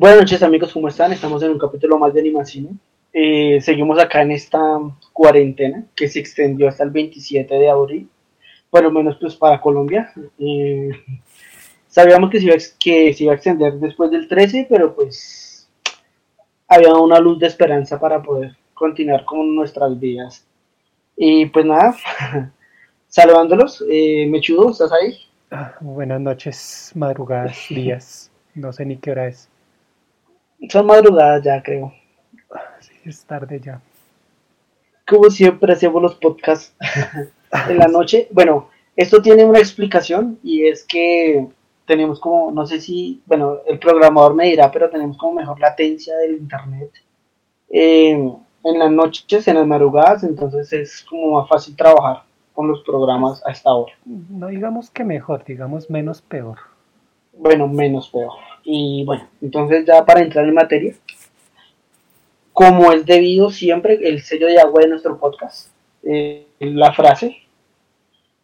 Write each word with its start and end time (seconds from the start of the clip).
Buenas 0.00 0.20
noches 0.20 0.42
amigos, 0.42 0.72
¿cómo 0.72 0.88
están? 0.88 1.12
Estamos 1.12 1.42
en 1.42 1.50
un 1.50 1.58
capítulo 1.58 1.98
más 1.98 2.14
de 2.14 2.20
animación. 2.20 2.80
Eh, 3.12 3.60
seguimos 3.60 3.98
acá 3.98 4.22
en 4.22 4.30
esta 4.30 4.58
cuarentena 5.12 5.84
que 5.94 6.08
se 6.08 6.18
extendió 6.20 6.68
hasta 6.68 6.84
el 6.84 6.90
27 6.90 7.54
de 7.54 7.68
abril, 7.68 8.08
por 8.70 8.82
lo 8.82 8.90
menos 8.90 9.18
pues 9.20 9.36
para 9.36 9.60
Colombia. 9.60 10.10
Eh, 10.38 10.90
sabíamos 11.86 12.30
que 12.30 12.40
se, 12.40 12.46
iba, 12.46 12.54
que 12.82 13.12
se 13.12 13.24
iba 13.24 13.34
a 13.34 13.36
extender 13.36 13.74
después 13.74 14.10
del 14.10 14.26
13, 14.26 14.68
pero 14.70 14.94
pues 14.94 15.68
había 16.66 16.94
una 16.94 17.20
luz 17.20 17.38
de 17.38 17.48
esperanza 17.48 18.00
para 18.00 18.22
poder 18.22 18.56
continuar 18.72 19.26
con 19.26 19.54
nuestras 19.54 20.00
vidas. 20.00 20.46
Y 21.14 21.44
pues 21.44 21.66
nada, 21.66 21.94
saludándolos, 23.06 23.84
eh, 23.86 24.26
Mechudo, 24.30 24.70
¿estás 24.70 24.92
ahí? 24.92 25.18
Ah, 25.50 25.74
buenas 25.78 26.22
noches, 26.22 26.90
madrugadas, 26.94 27.58
días, 27.68 28.32
no 28.54 28.72
sé 28.72 28.86
ni 28.86 28.96
qué 28.96 29.10
hora 29.10 29.28
es. 29.28 29.49
Son 30.68 30.86
madrugadas 30.86 31.42
ya, 31.42 31.62
creo. 31.62 31.92
Sí, 32.80 32.92
es 33.04 33.24
tarde 33.24 33.60
ya. 33.60 33.80
Como 35.08 35.30
siempre 35.30 35.72
hacemos 35.72 36.02
los 36.02 36.14
podcasts 36.16 36.74
en 37.68 37.78
la 37.78 37.88
noche. 37.88 38.28
Bueno, 38.30 38.68
esto 38.96 39.22
tiene 39.22 39.44
una 39.44 39.58
explicación 39.58 40.38
y 40.42 40.66
es 40.66 40.84
que 40.84 41.48
tenemos 41.86 42.20
como, 42.20 42.52
no 42.52 42.66
sé 42.66 42.80
si, 42.80 43.20
bueno, 43.26 43.58
el 43.66 43.78
programador 43.78 44.34
me 44.34 44.46
dirá, 44.46 44.70
pero 44.70 44.90
tenemos 44.90 45.16
como 45.16 45.34
mejor 45.34 45.58
latencia 45.58 46.16
del 46.18 46.36
internet 46.36 46.90
eh, 47.68 48.10
en 48.62 48.78
las 48.78 48.90
noches, 48.90 49.48
en 49.48 49.56
las 49.56 49.66
madrugadas, 49.66 50.22
entonces 50.24 50.72
es 50.72 51.04
como 51.08 51.40
más 51.40 51.48
fácil 51.48 51.74
trabajar 51.76 52.24
con 52.52 52.68
los 52.68 52.82
programas 52.82 53.44
a 53.46 53.52
esta 53.52 53.72
hora. 53.72 53.92
No 54.04 54.48
digamos 54.48 54.90
que 54.90 55.02
mejor, 55.02 55.44
digamos 55.44 55.88
menos 55.88 56.20
peor. 56.20 56.58
Bueno, 57.32 57.66
menos 57.66 58.08
peor. 58.10 58.32
Y 58.64 59.04
bueno, 59.04 59.28
entonces 59.40 59.84
ya 59.86 60.04
para 60.04 60.20
entrar 60.20 60.46
en 60.46 60.54
materia, 60.54 60.94
como 62.52 62.92
es 62.92 63.06
debido 63.06 63.50
siempre 63.50 63.98
el 64.02 64.22
sello 64.22 64.46
de 64.46 64.60
agua 64.60 64.82
de 64.82 64.88
nuestro 64.88 65.18
podcast, 65.18 65.70
eh, 66.02 66.46
la 66.60 66.92
frase 66.92 67.36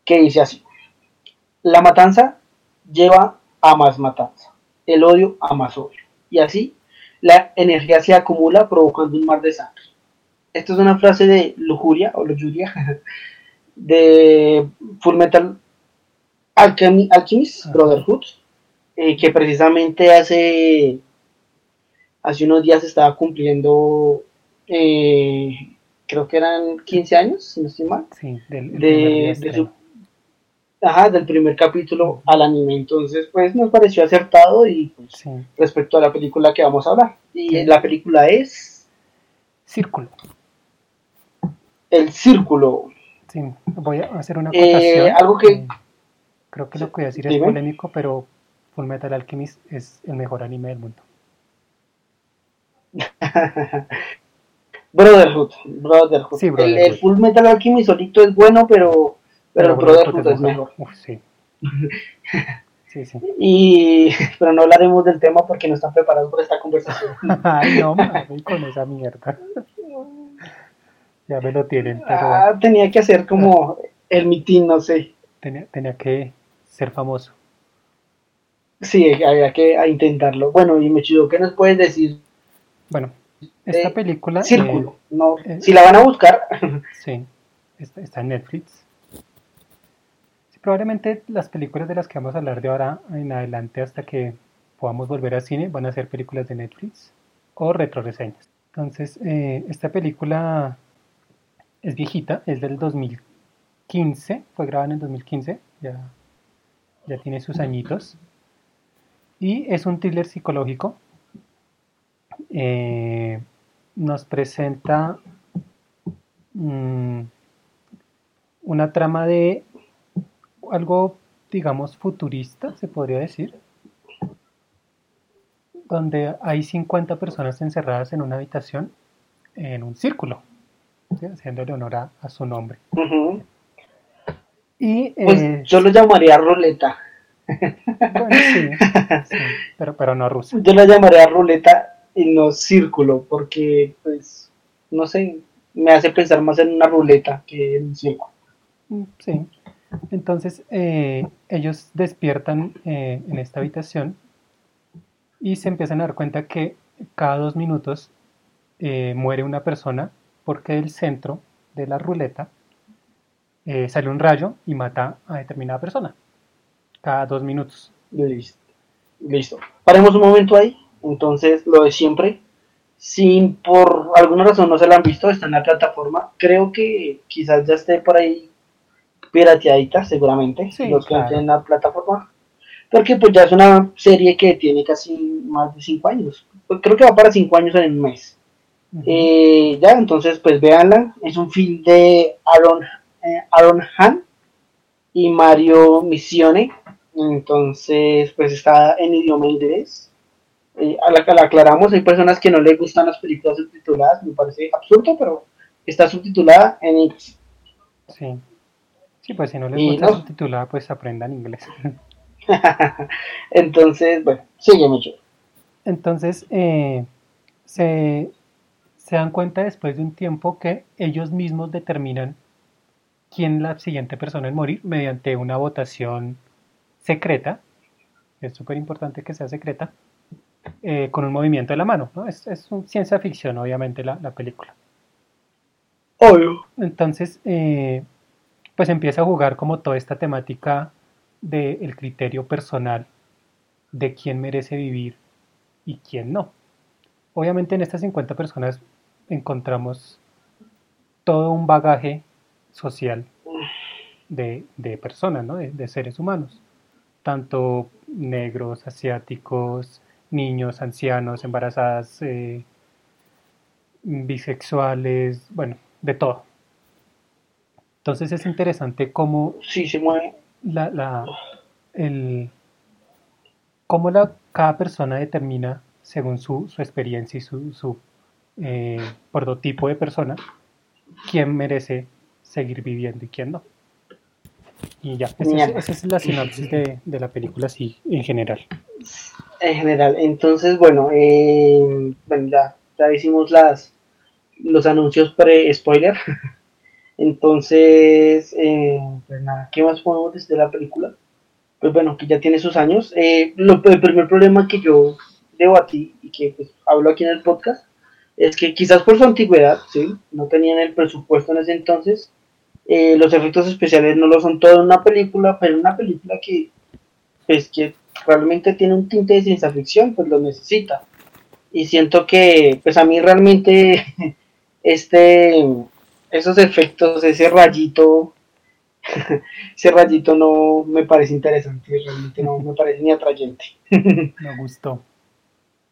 que 0.05 0.21
dice 0.21 0.41
así, 0.41 0.63
la 1.63 1.83
matanza 1.83 2.39
lleva 2.91 3.39
a 3.61 3.77
más 3.77 3.99
matanza, 3.99 4.55
el 4.87 5.05
odio 5.05 5.37
a 5.41 5.55
más 5.55 5.77
odio, 5.77 5.99
y 6.31 6.39
así 6.39 6.75
la 7.21 7.53
energía 7.57 8.01
se 8.01 8.15
acumula 8.15 8.69
provocando 8.69 9.19
un 9.19 9.27
mar 9.27 9.41
de 9.41 9.53
sangre. 9.53 9.83
Esta 10.53 10.73
es 10.73 10.79
una 10.79 10.99
frase 10.99 11.27
de 11.27 11.55
lujuria 11.59 12.13
o 12.15 12.25
lujuria 12.25 12.73
de 13.75 14.67
Full 15.01 15.17
Metal 15.17 15.59
Alchemist 16.55 17.67
Brotherhood, 17.73 18.25
eh, 18.97 19.17
que 19.17 19.31
precisamente 19.31 20.13
hace, 20.13 20.99
hace 22.23 22.45
unos 22.45 22.63
días 22.63 22.83
estaba 22.83 23.15
cumpliendo, 23.17 24.23
eh, 24.67 25.51
creo 26.07 26.27
que 26.27 26.37
eran 26.39 26.79
15 26.85 27.17
años, 27.17 27.45
si 27.45 27.61
no 27.61 27.69
estoy 27.69 27.87
mal, 27.87 28.07
Sí, 28.19 28.39
del, 28.49 28.71
el 28.75 28.79
de, 28.81 29.37
de 29.39 29.53
su- 29.53 29.69
ajá, 30.83 31.11
del 31.11 31.27
primer 31.27 31.57
capítulo 31.57 32.23
al 32.27 32.43
anime. 32.43 32.77
Entonces, 32.77 33.29
pues 33.33 33.55
nos 33.55 33.71
pareció 33.71 34.05
acertado 34.05 34.67
y 34.67 34.87
pues, 34.97 35.13
Sí, 35.13 35.31
respecto 35.57 35.99
a 35.99 36.01
la 36.01 36.13
película 36.13 36.55
que 36.55 36.63
vamos 36.63 36.87
a 36.87 36.91
hablar. 36.91 37.17
Y 37.35 37.65
la 37.65 37.83
película 37.83 38.27
es 38.29 38.87
círculo. 39.65 40.09
El 41.91 42.11
Círculo. 42.13 42.87
Sí, 43.29 43.41
voy 43.67 43.99
a 43.99 44.07
hacer 44.19 44.39
una 44.39 44.51
Eh, 44.53 44.71
acotación. 45.01 45.17
algo 45.17 45.39
que- 45.39 45.67
creo 46.51 46.71
que 46.71 46.79
lo 46.79 46.87
que 46.87 46.93
voy 46.93 47.05
a 47.05 47.07
decir 47.07 47.27
es 47.27 47.33
Dime. 47.33 47.47
polémico, 47.47 47.91
pero 47.93 48.27
Full 48.77 48.87
Metal 48.87 49.13
Alchemist 49.13 49.59
es 49.73 50.01
el 50.05 50.17
mejor 50.17 50.43
anime 50.43 50.69
del 50.69 50.79
mundo. 50.79 51.03
Brotherhood. 54.93 55.51
Brotherhood. 55.65 56.39
Sí, 56.39 56.51
Brotherhood. 56.51 56.79
El, 56.79 56.99
Full 56.99 57.17
Metal 57.19 57.47
Alchemist 57.47 57.87
solito 57.87 58.23
es 58.23 58.35
bueno, 58.35 58.67
pero, 58.67 59.17
pero, 59.55 59.77
Brotherhood 59.77 60.27
es 60.27 60.41
mejor. 60.41 60.73
Uf, 60.77 60.95
sí. 60.95 61.19
Sí, 62.89 63.05
sí. 63.05 63.21
Y, 63.39 64.11
pero 64.39 64.55
no 64.55 64.63
hablaremos 64.63 65.05
del 65.05 65.21
tema 65.21 65.47
porque 65.47 65.69
no 65.69 65.75
están 65.75 65.93
preparados 65.93 66.31
por 66.31 66.41
esta 66.41 66.59
conversación. 66.59 67.15
Ay, 67.43 67.79
no, 67.79 67.95
mami, 67.95 68.43
con 68.43 68.65
esa 68.65 68.87
mierda. 68.87 69.39
Ya 71.29 71.41
me 71.43 71.53
lo 71.53 71.67
tienen, 71.67 72.03
pero 72.07 72.19
Ah, 72.19 72.59
tenía 72.59 72.91
que 72.91 73.01
hacer 73.01 73.27
como 73.27 73.77
el 74.09 74.27
mitin, 74.27 74.67
no 74.67 74.81
sé. 74.81 75.13
tenía, 75.41 75.67
tenía 75.67 75.95
que 75.95 76.33
ser 76.65 76.91
famoso. 76.91 77.35
Sí, 78.81 79.23
había 79.23 79.53
que 79.53 79.79
a 79.79 79.87
intentarlo. 79.87 80.53
Bueno, 80.53 80.81
y 80.81 80.91
me 80.91 81.03
chido, 81.03 81.29
¿qué 81.29 81.39
nos 81.39 81.55
puedes 81.55 81.79
decir? 81.79 82.21
Bueno, 82.91 83.11
esta 83.65 83.89
Eh, 83.89 83.91
película. 83.93 84.43
Círculo. 84.43 84.97
No, 85.11 85.37
eh, 85.45 85.59
si 85.61 85.73
la 85.73 85.83
van 85.83 85.97
a 85.97 86.03
buscar, 86.03 86.43
eh, 86.61 86.83
sí, 87.05 87.25
está, 87.79 88.01
está 88.01 88.21
en 88.21 88.29
Netflix. 88.29 88.85
Sí, 90.51 90.59
probablemente 90.61 91.23
las 91.29 91.49
películas 91.49 91.89
de 91.89 91.95
las 91.95 92.07
que 92.07 92.19
vamos 92.19 92.35
a 92.35 92.39
hablar 92.39 92.61
de 92.61 92.69
ahora 92.69 93.01
en 93.13 93.33
adelante 93.33 93.81
hasta 93.81 94.03
que 94.03 94.35
podamos 94.79 95.09
volver 95.09 95.35
al 95.35 95.43
cine 95.43 95.69
van 95.69 95.87
a 95.87 95.93
ser 95.93 96.09
películas 96.09 96.47
de 96.49 96.55
Netflix 96.57 97.13
o 97.55 97.73
retroreseñas. 97.73 98.49
Entonces, 98.75 99.19
eh, 99.25 99.65
esta 99.71 99.89
película 99.89 100.77
es 101.81 101.95
viejita, 101.95 102.43
es 102.45 102.61
del 102.61 102.79
2015, 102.79 104.43
fue 104.55 104.67
grabada 104.67 104.87
en 104.87 104.93
el 104.93 104.99
2015, 105.01 105.59
ya, 105.81 105.99
ya 107.07 107.17
tiene 107.19 107.41
sus 107.41 107.59
añitos. 107.59 108.19
Y 109.39 109.67
es 109.73 109.87
un 109.87 110.01
thriller 110.01 110.27
psicológico. 110.27 110.97
Eh, 112.51 113.41
nos 113.95 114.25
presenta 114.25 115.19
mm, 116.55 117.23
una 118.63 118.93
trama 118.93 119.27
de 119.27 119.65
algo, 120.71 121.17
digamos, 121.51 121.97
futurista, 121.97 122.77
se 122.77 122.89
podría 122.89 123.19
decir, 123.19 123.55
donde 125.89 126.35
hay 126.43 126.63
50 126.63 127.17
personas 127.17 127.61
encerradas 127.63 128.13
en 128.13 128.23
una 128.23 128.37
habitación 128.37 128.91
en 129.55 129.83
un 129.83 129.97
círculo, 129.97 130.43
¿sí? 131.19 131.27
haciéndole 131.27 131.73
honor 131.73 131.95
a, 131.95 132.11
a 132.21 132.29
su 132.29 132.45
nombre. 132.45 132.79
Y 134.79 135.11
pues 135.11 135.41
eh, 135.41 135.63
yo 135.65 135.81
lo 135.81 135.89
llamaría 135.91 136.37
ruleta. 136.37 136.99
Bueno, 137.47 138.37
sí, 138.53 138.71
sí, 139.31 139.37
pero, 139.79 139.97
pero 139.97 140.15
no 140.15 140.29
rusa. 140.29 140.59
Yo 140.61 140.73
la 140.75 140.85
llamaría 140.85 141.27
ruleta 141.27 142.05
y 142.15 142.35
no 142.35 142.53
círculo, 142.53 143.25
porque, 143.29 143.95
pues, 144.03 144.51
no 144.91 145.07
sé, 145.07 145.39
me 145.75 145.93
hace 145.93 146.11
pensar 146.11 146.41
más 146.41 146.59
en 146.59 146.75
una 146.75 146.87
ruleta 146.87 147.43
que 147.47 147.77
en 147.77 147.89
un 147.89 147.97
círculo. 147.97 148.33
Mm, 148.89 149.03
Sí. 149.19 149.47
Entonces 150.11 150.63
eh, 150.71 151.27
ellos 151.49 151.91
despiertan 151.95 152.75
eh, 152.85 153.23
en 153.29 153.39
esta 153.39 153.61
habitación 153.61 154.17
y 155.41 155.57
se 155.57 155.69
empiezan 155.69 156.01
a 156.01 156.05
dar 156.05 156.15
cuenta 156.15 156.47
que 156.47 156.77
cada 157.15 157.39
dos 157.39 157.57
minutos 157.57 158.11
eh, 158.79 159.15
muere 159.17 159.43
una 159.43 159.63
persona 159.63 160.11
porque 160.45 160.75
del 160.75 160.91
centro 160.91 161.41
de 161.75 161.87
la 161.87 161.99
ruleta 161.99 162.49
sale 163.89 164.09
un 164.09 164.21
rayo 164.21 164.55
y 164.65 164.77
mata 164.77 165.19
a 165.27 165.39
determinada 165.39 165.81
persona. 165.81 166.15
Cada 167.07 167.25
dos 167.25 167.41
minutos. 167.41 167.93
Listo. 168.11 168.59
Listo. 169.21 169.59
Paremos 169.85 170.13
un 170.17 170.23
momento 170.23 170.57
ahí. 170.57 170.77
Entonces, 171.05 171.65
lo 171.65 171.85
de 171.85 171.93
siempre. 171.93 172.41
Si 172.97 173.57
por 173.65 174.11
alguna 174.17 174.43
razón 174.43 174.69
no 174.69 174.77
se 174.77 174.89
la 174.89 174.97
han 174.97 175.05
visto, 175.05 175.31
está 175.31 175.47
en 175.47 175.53
la 175.53 175.63
plataforma. 175.63 176.33
Creo 176.37 176.73
que 176.73 177.21
quizás 177.29 177.65
ya 177.65 177.75
esté 177.75 178.01
por 178.01 178.17
ahí 178.17 178.51
pirateadita, 179.31 180.05
seguramente. 180.05 180.73
Sí, 180.73 180.89
los 180.89 181.05
que 181.05 181.11
claro. 181.11 181.25
estén 181.27 181.39
en 181.39 181.47
la 181.47 181.63
plataforma. 181.63 182.29
Porque 182.91 183.15
pues 183.15 183.33
ya 183.33 183.45
es 183.45 183.53
una 183.53 183.89
serie 183.95 184.37
que 184.37 184.55
tiene 184.55 184.83
casi 184.83 185.17
más 185.47 185.77
de 185.77 185.83
5 185.83 186.09
años. 186.09 186.45
Pues, 186.67 186.81
creo 186.83 186.97
que 186.97 187.05
va 187.05 187.15
para 187.15 187.31
5 187.31 187.57
años 187.57 187.77
en 187.77 187.85
el 187.85 187.93
mes. 187.93 188.37
Eh, 189.07 189.79
ya, 189.81 189.93
entonces, 189.93 190.41
pues 190.41 190.61
véanla. 190.61 191.15
Es 191.23 191.37
un 191.37 191.53
film 191.53 191.85
de 191.85 192.37
Aaron, 192.45 192.83
eh, 192.83 193.45
Aaron 193.53 193.81
Han 193.97 194.25
y 195.13 195.31
Mario 195.31 196.03
Missione. 196.03 196.73
Entonces, 197.17 198.33
pues 198.33 198.53
está 198.53 198.97
en 198.99 199.15
idioma 199.15 199.47
inglés. 199.47 200.13
Eh, 200.79 200.97
a 201.07 201.11
la 201.11 201.25
que 201.25 201.33
la 201.33 201.45
aclaramos, 201.45 201.93
hay 201.93 202.03
personas 202.03 202.39
que 202.39 202.51
no 202.51 202.61
les 202.61 202.79
gustan 202.79 203.07
las 203.07 203.19
películas 203.19 203.57
subtituladas, 203.57 204.23
me 204.23 204.35
parece 204.35 204.69
absurdo, 204.71 205.17
pero 205.19 205.47
está 205.87 206.07
subtitulada 206.07 206.79
en 206.83 206.99
inglés. 206.99 207.39
Sí. 208.09 208.39
Sí, 209.23 209.35
pues 209.35 209.51
si 209.51 209.59
no 209.59 209.69
les 209.69 209.83
gusta 209.83 210.07
no. 210.07 210.13
subtitulada, 210.19 210.67
pues 210.67 210.91
aprendan 210.91 211.33
inglés. 211.33 211.67
Entonces, 213.51 214.23
bueno, 214.23 214.43
sigue 214.59 214.87
mucho. 214.87 215.11
Entonces, 215.85 216.47
eh, 216.51 217.07
se, 217.65 218.31
se 218.97 219.17
dan 219.17 219.31
cuenta 219.31 219.65
después 219.65 219.97
de 219.97 220.03
un 220.03 220.15
tiempo 220.15 220.59
que 220.59 220.85
ellos 220.99 221.31
mismos 221.31 221.73
determinan 221.73 222.37
quién 223.35 223.63
la 223.63 223.79
siguiente 223.79 224.17
persona 224.17 224.49
en 224.49 224.55
morir 224.55 224.81
mediante 224.85 225.37
una 225.37 225.57
votación 225.57 226.37
secreta. 227.07 227.61
Es 228.41 228.55
súper 228.55 228.77
importante 228.77 229.23
que 229.23 229.33
sea 229.33 229.49
secreta. 229.49 229.93
eh, 230.83 231.09
con 231.13 231.25
un 231.25 231.33
movimiento 231.33 231.73
de 231.73 231.77
la 231.77 231.85
mano. 231.85 232.11
¿no? 232.15 232.27
Es, 232.27 232.47
es 232.49 232.69
ciencia 232.87 233.21
ficción, 233.21 233.57
obviamente, 233.57 234.03
la, 234.03 234.19
la 234.21 234.33
película. 234.33 234.75
Obvio. 236.19 236.67
Entonces, 236.77 237.41
eh, 237.45 238.03
pues 238.75 238.89
empieza 238.89 239.23
a 239.23 239.25
jugar 239.25 239.55
como 239.57 239.79
toda 239.79 239.97
esta 239.97 240.17
temática 240.17 240.93
del 241.41 241.95
criterio 241.95 242.47
personal 242.47 243.07
de 243.93 244.15
quién 244.15 244.41
merece 244.41 244.77
vivir 244.77 245.17
y 245.85 245.99
quién 245.99 246.33
no. 246.33 246.51
Obviamente 247.35 247.75
en 247.75 247.83
estas 247.83 248.01
50 248.01 248.35
personas 248.35 248.81
encontramos 249.29 250.19
todo 251.25 251.53
un 251.53 251.67
bagaje 251.67 252.23
social 252.73 253.25
de, 254.29 254.65
personas, 255.01 255.45
¿no? 255.45 255.57
de, 255.57 255.89
seres 255.89 256.19
humanos, 256.19 256.61
tanto 257.27 257.91
negros, 258.07 258.87
asiáticos, 258.87 260.01
niños, 260.31 260.81
ancianos, 260.81 261.43
embarazadas, 261.43 262.23
eh, 262.23 262.65
bisexuales, 264.05 265.45
bueno, 265.51 265.77
de 266.03 266.15
todo. 266.15 266.45
Entonces 267.99 268.31
es 268.31 268.47
interesante 268.47 269.11
cómo... 269.11 269.57
Sí, 269.61 269.89
se 269.89 269.99
mueve. 269.99 270.37
La, 270.63 270.89
la, 270.91 271.27
el, 271.95 272.49
cómo 273.89 274.13
la, 274.13 274.31
cada 274.53 274.79
persona 274.79 275.17
determina, 275.17 275.83
según 276.03 276.39
su, 276.39 276.69
su 276.69 276.81
experiencia 276.81 277.39
y 277.39 277.41
su, 277.41 277.73
su 277.73 277.99
eh, 278.63 279.05
prototipo 279.33 279.89
de 279.89 279.97
persona, 279.97 280.37
quién 281.29 281.57
merece 281.57 282.07
seguir 282.43 282.85
viviendo 282.85 283.25
y 283.25 283.29
quién 283.29 283.51
no. 283.51 283.63
Y 285.03 285.17
ya, 285.17 285.27
esa 285.27 285.93
es, 285.93 286.05
la 286.05 286.19
sinopsis 286.19 286.71
de, 286.71 286.99
de, 287.05 287.21
la 287.21 287.29
película 287.29 287.67
así 287.67 287.97
en 288.11 288.23
general. 288.23 288.61
En 289.61 289.75
general, 289.75 290.17
entonces, 290.19 290.79
bueno, 290.79 291.11
eh, 291.13 292.15
bueno 292.27 292.49
ya, 292.49 292.77
ya 292.99 293.13
hicimos 293.13 293.51
las 293.51 293.97
los 294.59 294.87
anuncios 294.87 295.33
pre-spoiler. 295.33 296.17
Entonces, 297.19 298.55
eh, 298.59 299.01
pues 299.27 299.43
nada, 299.43 299.69
¿qué 299.73 299.83
más 299.83 300.01
podemos 300.01 300.35
decir 300.35 300.51
de 300.51 300.63
la 300.63 300.71
película? 300.71 301.15
Pues 301.81 301.93
bueno, 301.93 302.17
que 302.17 302.27
ya 302.27 302.41
tiene 302.41 302.59
sus 302.59 302.77
años. 302.77 303.13
Eh, 303.17 303.55
el 303.57 304.01
primer 304.01 304.29
problema 304.29 304.69
que 304.69 304.81
yo 304.81 305.17
debatí 305.59 306.15
y 306.23 306.31
que 306.31 306.55
pues, 306.57 306.75
hablo 306.87 307.11
aquí 307.11 307.25
en 307.25 307.31
el 307.31 307.43
podcast 307.43 307.87
es 308.37 308.55
que 308.55 308.75
quizás 308.75 309.03
por 309.03 309.17
su 309.17 309.25
antigüedad, 309.25 309.79
¿sí? 309.91 310.15
no 310.31 310.47
tenían 310.47 310.79
el 310.79 310.93
presupuesto 310.93 311.53
en 311.53 311.59
ese 311.59 311.73
entonces, 311.73 312.31
eh, 312.89 313.17
los 313.17 313.33
efectos 313.33 313.67
especiales 313.67 314.17
no 314.17 314.27
lo 314.27 314.41
son 314.41 314.61
todo 314.61 314.75
en 314.75 314.83
una 314.83 315.03
película, 315.03 315.59
pero 315.59 315.79
una 315.79 315.97
película 315.97 316.39
que, 316.41 316.71
pues, 317.47 317.69
que 317.69 317.95
realmente 318.27 318.75
tiene 318.75 318.95
un 318.95 319.09
tinte 319.09 319.35
de 319.35 319.43
ciencia 319.43 319.71
ficción, 319.71 320.15
pues 320.15 320.29
lo 320.29 320.39
necesita. 320.39 321.03
Y 321.73 321.87
siento 321.87 322.27
que, 322.27 322.81
pues 322.83 322.97
a 322.97 323.05
mí 323.05 323.21
realmente, 323.21 324.07
este, 324.83 325.67
esos 326.31 326.59
efectos, 326.59 327.25
ese 327.25 327.51
rayito, 327.51 328.35
ese 329.77 329.91
rayito 329.91 330.37
no 330.37 330.85
me 330.87 331.05
parece 331.05 331.35
interesante, 331.35 331.91
realmente 332.05 332.43
no 332.43 332.59
me 332.61 332.75
parece 332.75 333.03
ni 333.03 333.11
atrayente. 333.11 333.65
me 333.91 334.57
gustó. 334.59 335.03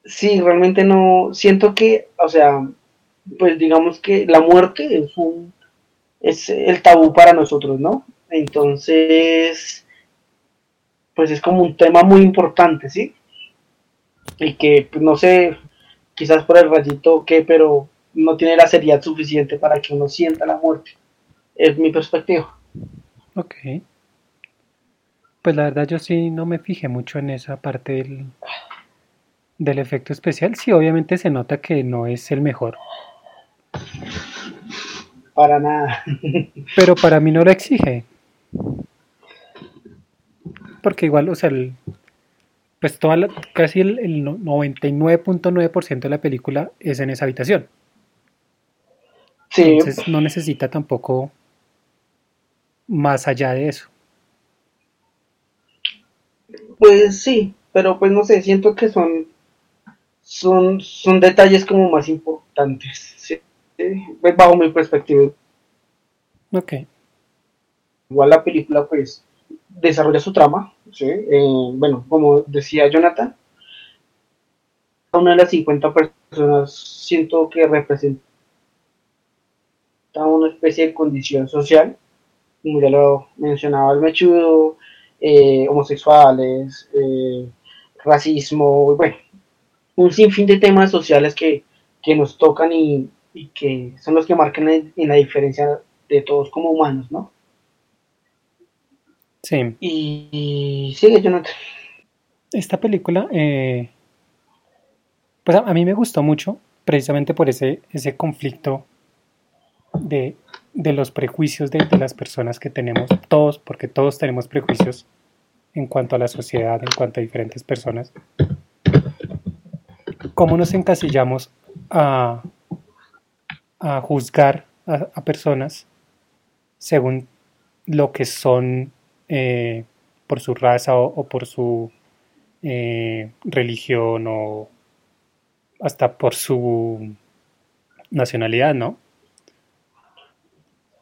Sí, 0.05 0.41
realmente 0.41 0.85
no, 0.85 1.31
siento 1.32 1.75
que, 1.75 2.08
o 2.19 2.29
sea, 2.29 2.69
pues 3.38 3.58
digamos 3.58 3.99
que 4.00 4.26
la 4.26 4.41
muerte 4.41 4.99
es 4.99 5.17
un, 5.17 5.52
es 6.25 6.49
el 6.49 6.81
tabú 6.81 7.12
para 7.12 7.35
nosotros, 7.35 7.79
¿no? 7.79 8.06
Entonces, 8.31 9.87
pues 11.15 11.31
es 11.31 11.41
como 11.41 11.62
un 11.62 11.76
tema 11.76 12.03
muy 12.03 12.23
importante, 12.23 12.88
¿sí? 12.88 13.15
Y 14.38 14.55
que, 14.55 14.88
pues 14.91 15.03
no 15.03 15.17
sé, 15.17 15.59
quizás 16.15 16.43
por 16.44 16.56
el 16.56 16.71
rayito 16.71 17.26
qué, 17.26 17.43
pero 17.43 17.88
no 18.15 18.38
tiene 18.38 18.56
la 18.56 18.67
seriedad 18.67 19.03
suficiente 19.03 19.59
para 19.59 19.81
que 19.82 19.93
uno 19.93 20.09
sienta 20.09 20.47
la 20.47 20.56
muerte. 20.56 20.93
Es 21.55 21.76
mi 21.76 21.93
perspectiva. 21.93 22.56
Ok. 23.35 23.55
Pues 25.43 25.55
la 25.55 25.65
verdad 25.65 25.87
yo 25.87 25.99
sí 25.99 26.31
no 26.31 26.47
me 26.47 26.59
fijé 26.59 26.88
mucho 26.88 27.19
en 27.19 27.29
esa 27.29 27.59
parte 27.59 27.93
del, 27.93 28.25
del 29.59 29.79
efecto 29.79 30.15
especial. 30.15 30.55
Sí, 30.56 30.73
obviamente 30.73 31.19
se 31.19 31.29
nota 31.29 31.61
que 31.61 31.85
no 31.85 32.06
es 32.06 32.31
el 32.31 32.41
mejor. 32.41 32.79
Para 35.35 35.59
nada. 35.59 36.05
Pero 36.77 36.95
para 36.95 37.21
mí 37.21 37.33
no 37.33 37.45
lo 37.45 37.51
exige. 37.51 38.05
Porque 40.83 41.07
igual, 41.07 41.29
o 41.29 41.35
sea, 41.35 41.51
pues 42.81 42.99
toda 42.99 43.17
casi 43.53 43.81
el, 43.81 43.99
el 43.99 44.25
99.9% 44.25 46.01
de 46.01 46.09
la 46.09 46.21
película 46.21 46.71
es 46.79 47.01
en 47.01 47.11
esa 47.11 47.25
habitación. 47.25 47.67
Entonces 49.57 50.09
no 50.09 50.21
necesita 50.21 50.69
tampoco 50.69 51.31
más 52.87 53.29
allá 53.29 53.53
de 53.53 53.69
eso. 53.69 53.89
Pues 56.79 57.23
sí, 57.23 57.55
pero 57.73 57.99
pues 57.99 58.13
no 58.13 58.25
sé, 58.25 58.43
siento 58.43 58.75
que 58.75 58.89
son 58.89 59.27
son, 60.25 60.81
son 60.81 61.21
detalles 61.21 61.65
como 61.65 61.91
más 61.91 62.09
importantes, 62.09 63.15
¿sí? 63.17 63.41
Pues 63.76 64.37
bajo 64.37 64.56
mi 64.56 64.71
perspectiva. 64.71 65.31
Ok. 66.53 66.73
Igual 68.11 68.31
la 68.31 68.44
película 68.44 68.87
pues 68.87 69.25
desarrolla 69.69 70.21
su 70.21 70.32
trama, 70.32 70.73
¿sí? 70.93 71.06
Eh, 71.06 71.73
bueno, 71.75 72.05
como 72.09 72.43
decía 72.43 72.88
Jonathan, 72.88 73.35
una 75.12 75.32
de 75.32 75.37
las 75.37 75.50
50 75.50 75.93
personas 75.93 76.73
siento 76.73 77.49
que 77.49 77.67
representa 77.67 78.21
una 80.15 80.49
especie 80.49 80.88
de 80.88 80.94
condición 80.94 81.49
social, 81.49 81.97
como 82.62 82.81
ya 82.81 82.91
lo 82.91 83.29
mencionaba 83.37 83.93
el 83.93 84.00
mechudo, 84.00 84.77
eh, 85.20 85.67
homosexuales, 85.69 86.88
eh, 86.94 87.49
racismo, 88.05 88.97
bueno, 88.97 89.17
un 89.97 90.12
sinfín 90.12 90.47
de 90.47 90.59
temas 90.59 90.91
sociales 90.91 91.35
que, 91.35 91.65
nos 92.17 92.37
tocan 92.37 92.70
y, 92.73 93.09
que 93.55 93.95
son 94.01 94.15
los 94.15 94.27
que 94.27 94.35
marcan 94.35 94.69
en, 94.69 94.93
la 94.97 95.15
diferencia 95.15 95.81
de 96.08 96.23
todos 96.23 96.51
como 96.51 96.70
humanos, 96.70 97.11
¿no? 97.11 97.31
Sí. 99.43 99.77
Y, 99.81 100.94
sigue, 100.97 101.20
Jonathan. 101.20 101.53
Esta 102.53 102.81
película, 102.81 103.29
eh, 103.32 103.91
pues 105.43 105.56
a, 105.56 105.61
a, 105.61 105.75
mí 105.75 105.85
me 105.85 105.93
gustó 105.93 106.23
mucho, 106.23 106.58
precisamente 106.85 107.35
por 107.35 107.49
ese, 107.49 107.81
ese 107.91 108.17
conflicto 108.17 108.85
de, 109.94 110.37
los 110.75 111.11
prejuicios 111.11 111.70
de, 111.70 111.87
las 111.99 112.15
personas 112.15 112.58
que 112.58 112.70
tenemos, 112.70 113.08
todos, 113.29 113.58
porque 113.58 113.89
todos 113.89 114.19
tenemos 114.19 114.49
prejuicios 114.49 115.06
en 115.75 115.87
cuanto 115.87 116.17
a 116.17 116.19
la 116.19 116.29
sociedad, 116.29 116.81
en 116.81 116.91
cuanto 116.97 117.20
a 117.20 117.23
diferentes 117.23 117.63
personas. 117.63 118.13
¿Cómo 120.35 120.56
nos 120.56 120.75
encasillamos 120.75 121.51
a, 121.91 122.43
a 123.84 124.00
juzgar 124.00 124.64
a, 124.86 125.24
personas 125.24 125.86
según 126.79 127.29
lo 127.84 128.12
que 128.12 128.24
son 128.24 128.93
eh, 129.29 129.84
por 130.26 130.41
su 130.41 130.55
raza 130.55 130.96
o, 130.96 131.24
por 131.29 131.44
su 131.44 131.91
eh, 132.62 133.31
religión 133.44 134.24
o 134.26 134.69
hasta 135.81 136.17
por 136.17 136.34
su 136.34 137.14
nacionalidad, 138.10 138.74
¿no? 138.74 138.96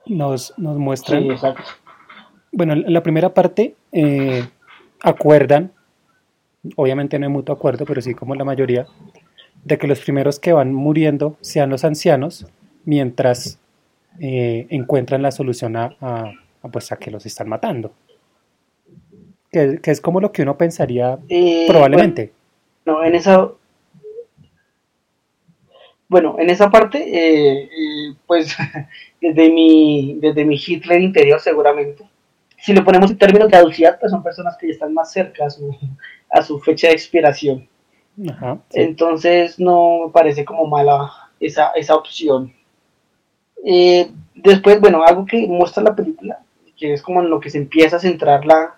nos, 0.06 0.52
nos 0.58 0.76
muestran. 0.76 1.28
Bueno, 2.50 2.74
la 2.74 3.02
primera 3.04 3.32
parte 3.32 3.76
eh, 3.92 4.44
acuerdan, 5.00 5.70
obviamente 6.74 7.16
no 7.18 7.26
hay 7.26 7.32
mutuo 7.32 7.54
acuerdo, 7.54 7.84
pero 7.86 8.02
sí 8.02 8.14
como 8.14 8.34
la 8.34 8.44
mayoría, 8.44 8.86
de 9.62 9.78
que 9.78 9.86
los 9.86 10.00
primeros 10.00 10.40
que 10.40 10.52
van 10.52 10.74
muriendo 10.74 11.36
sean 11.40 11.70
los 11.70 11.84
ancianos, 11.84 12.46
mientras 12.84 13.58
eh, 14.20 14.66
encuentran 14.70 15.22
la 15.22 15.30
solución 15.30 15.76
a, 15.76 15.96
pues 16.72 16.92
a 16.92 16.96
que 16.96 17.10
los 17.10 17.24
están 17.26 17.48
matando. 17.48 17.92
Que, 19.50 19.80
es 19.82 20.00
como 20.00 20.20
lo 20.20 20.32
que 20.32 20.42
uno 20.42 20.56
pensaría 20.56 21.18
eh, 21.28 21.66
probablemente. 21.68 22.32
no, 22.86 23.04
en 23.04 23.14
esa, 23.14 23.50
bueno, 26.08 26.36
en 26.38 26.50
esa 26.50 26.70
parte, 26.70 26.98
eh, 27.10 28.14
pues 28.26 28.54
desde 29.20 29.50
mi, 29.50 30.18
desde 30.20 30.44
mi 30.44 30.56
Hitler 30.56 31.00
interior 31.00 31.40
seguramente. 31.40 32.04
Si 32.58 32.72
lo 32.72 32.84
ponemos 32.84 33.10
en 33.10 33.18
términos 33.18 33.50
de 33.50 33.56
adultez, 33.56 33.96
pues 33.98 34.12
son 34.12 34.22
personas 34.22 34.56
que 34.56 34.68
ya 34.68 34.74
están 34.74 34.94
más 34.94 35.10
cerca 35.10 35.46
a 35.46 35.50
su, 35.50 35.76
a 36.30 36.42
su 36.42 36.60
fecha 36.60 36.88
de 36.88 36.92
expiración. 36.92 37.68
Entonces 38.72 39.58
no 39.58 40.06
me 40.06 40.12
parece 40.12 40.44
como 40.44 40.66
mala 40.66 41.10
esa, 41.40 41.70
esa 41.70 41.94
opción. 41.94 42.52
Eh, 43.64 44.10
después, 44.34 44.80
bueno, 44.80 45.02
algo 45.04 45.24
que 45.24 45.46
muestra 45.46 45.82
la 45.82 45.94
película, 45.94 46.38
que 46.76 46.94
es 46.94 47.02
como 47.02 47.20
en 47.20 47.30
lo 47.30 47.40
que 47.40 47.50
se 47.50 47.58
empieza 47.58 47.96
a 47.96 48.00
centrar 48.00 48.44
la, 48.44 48.74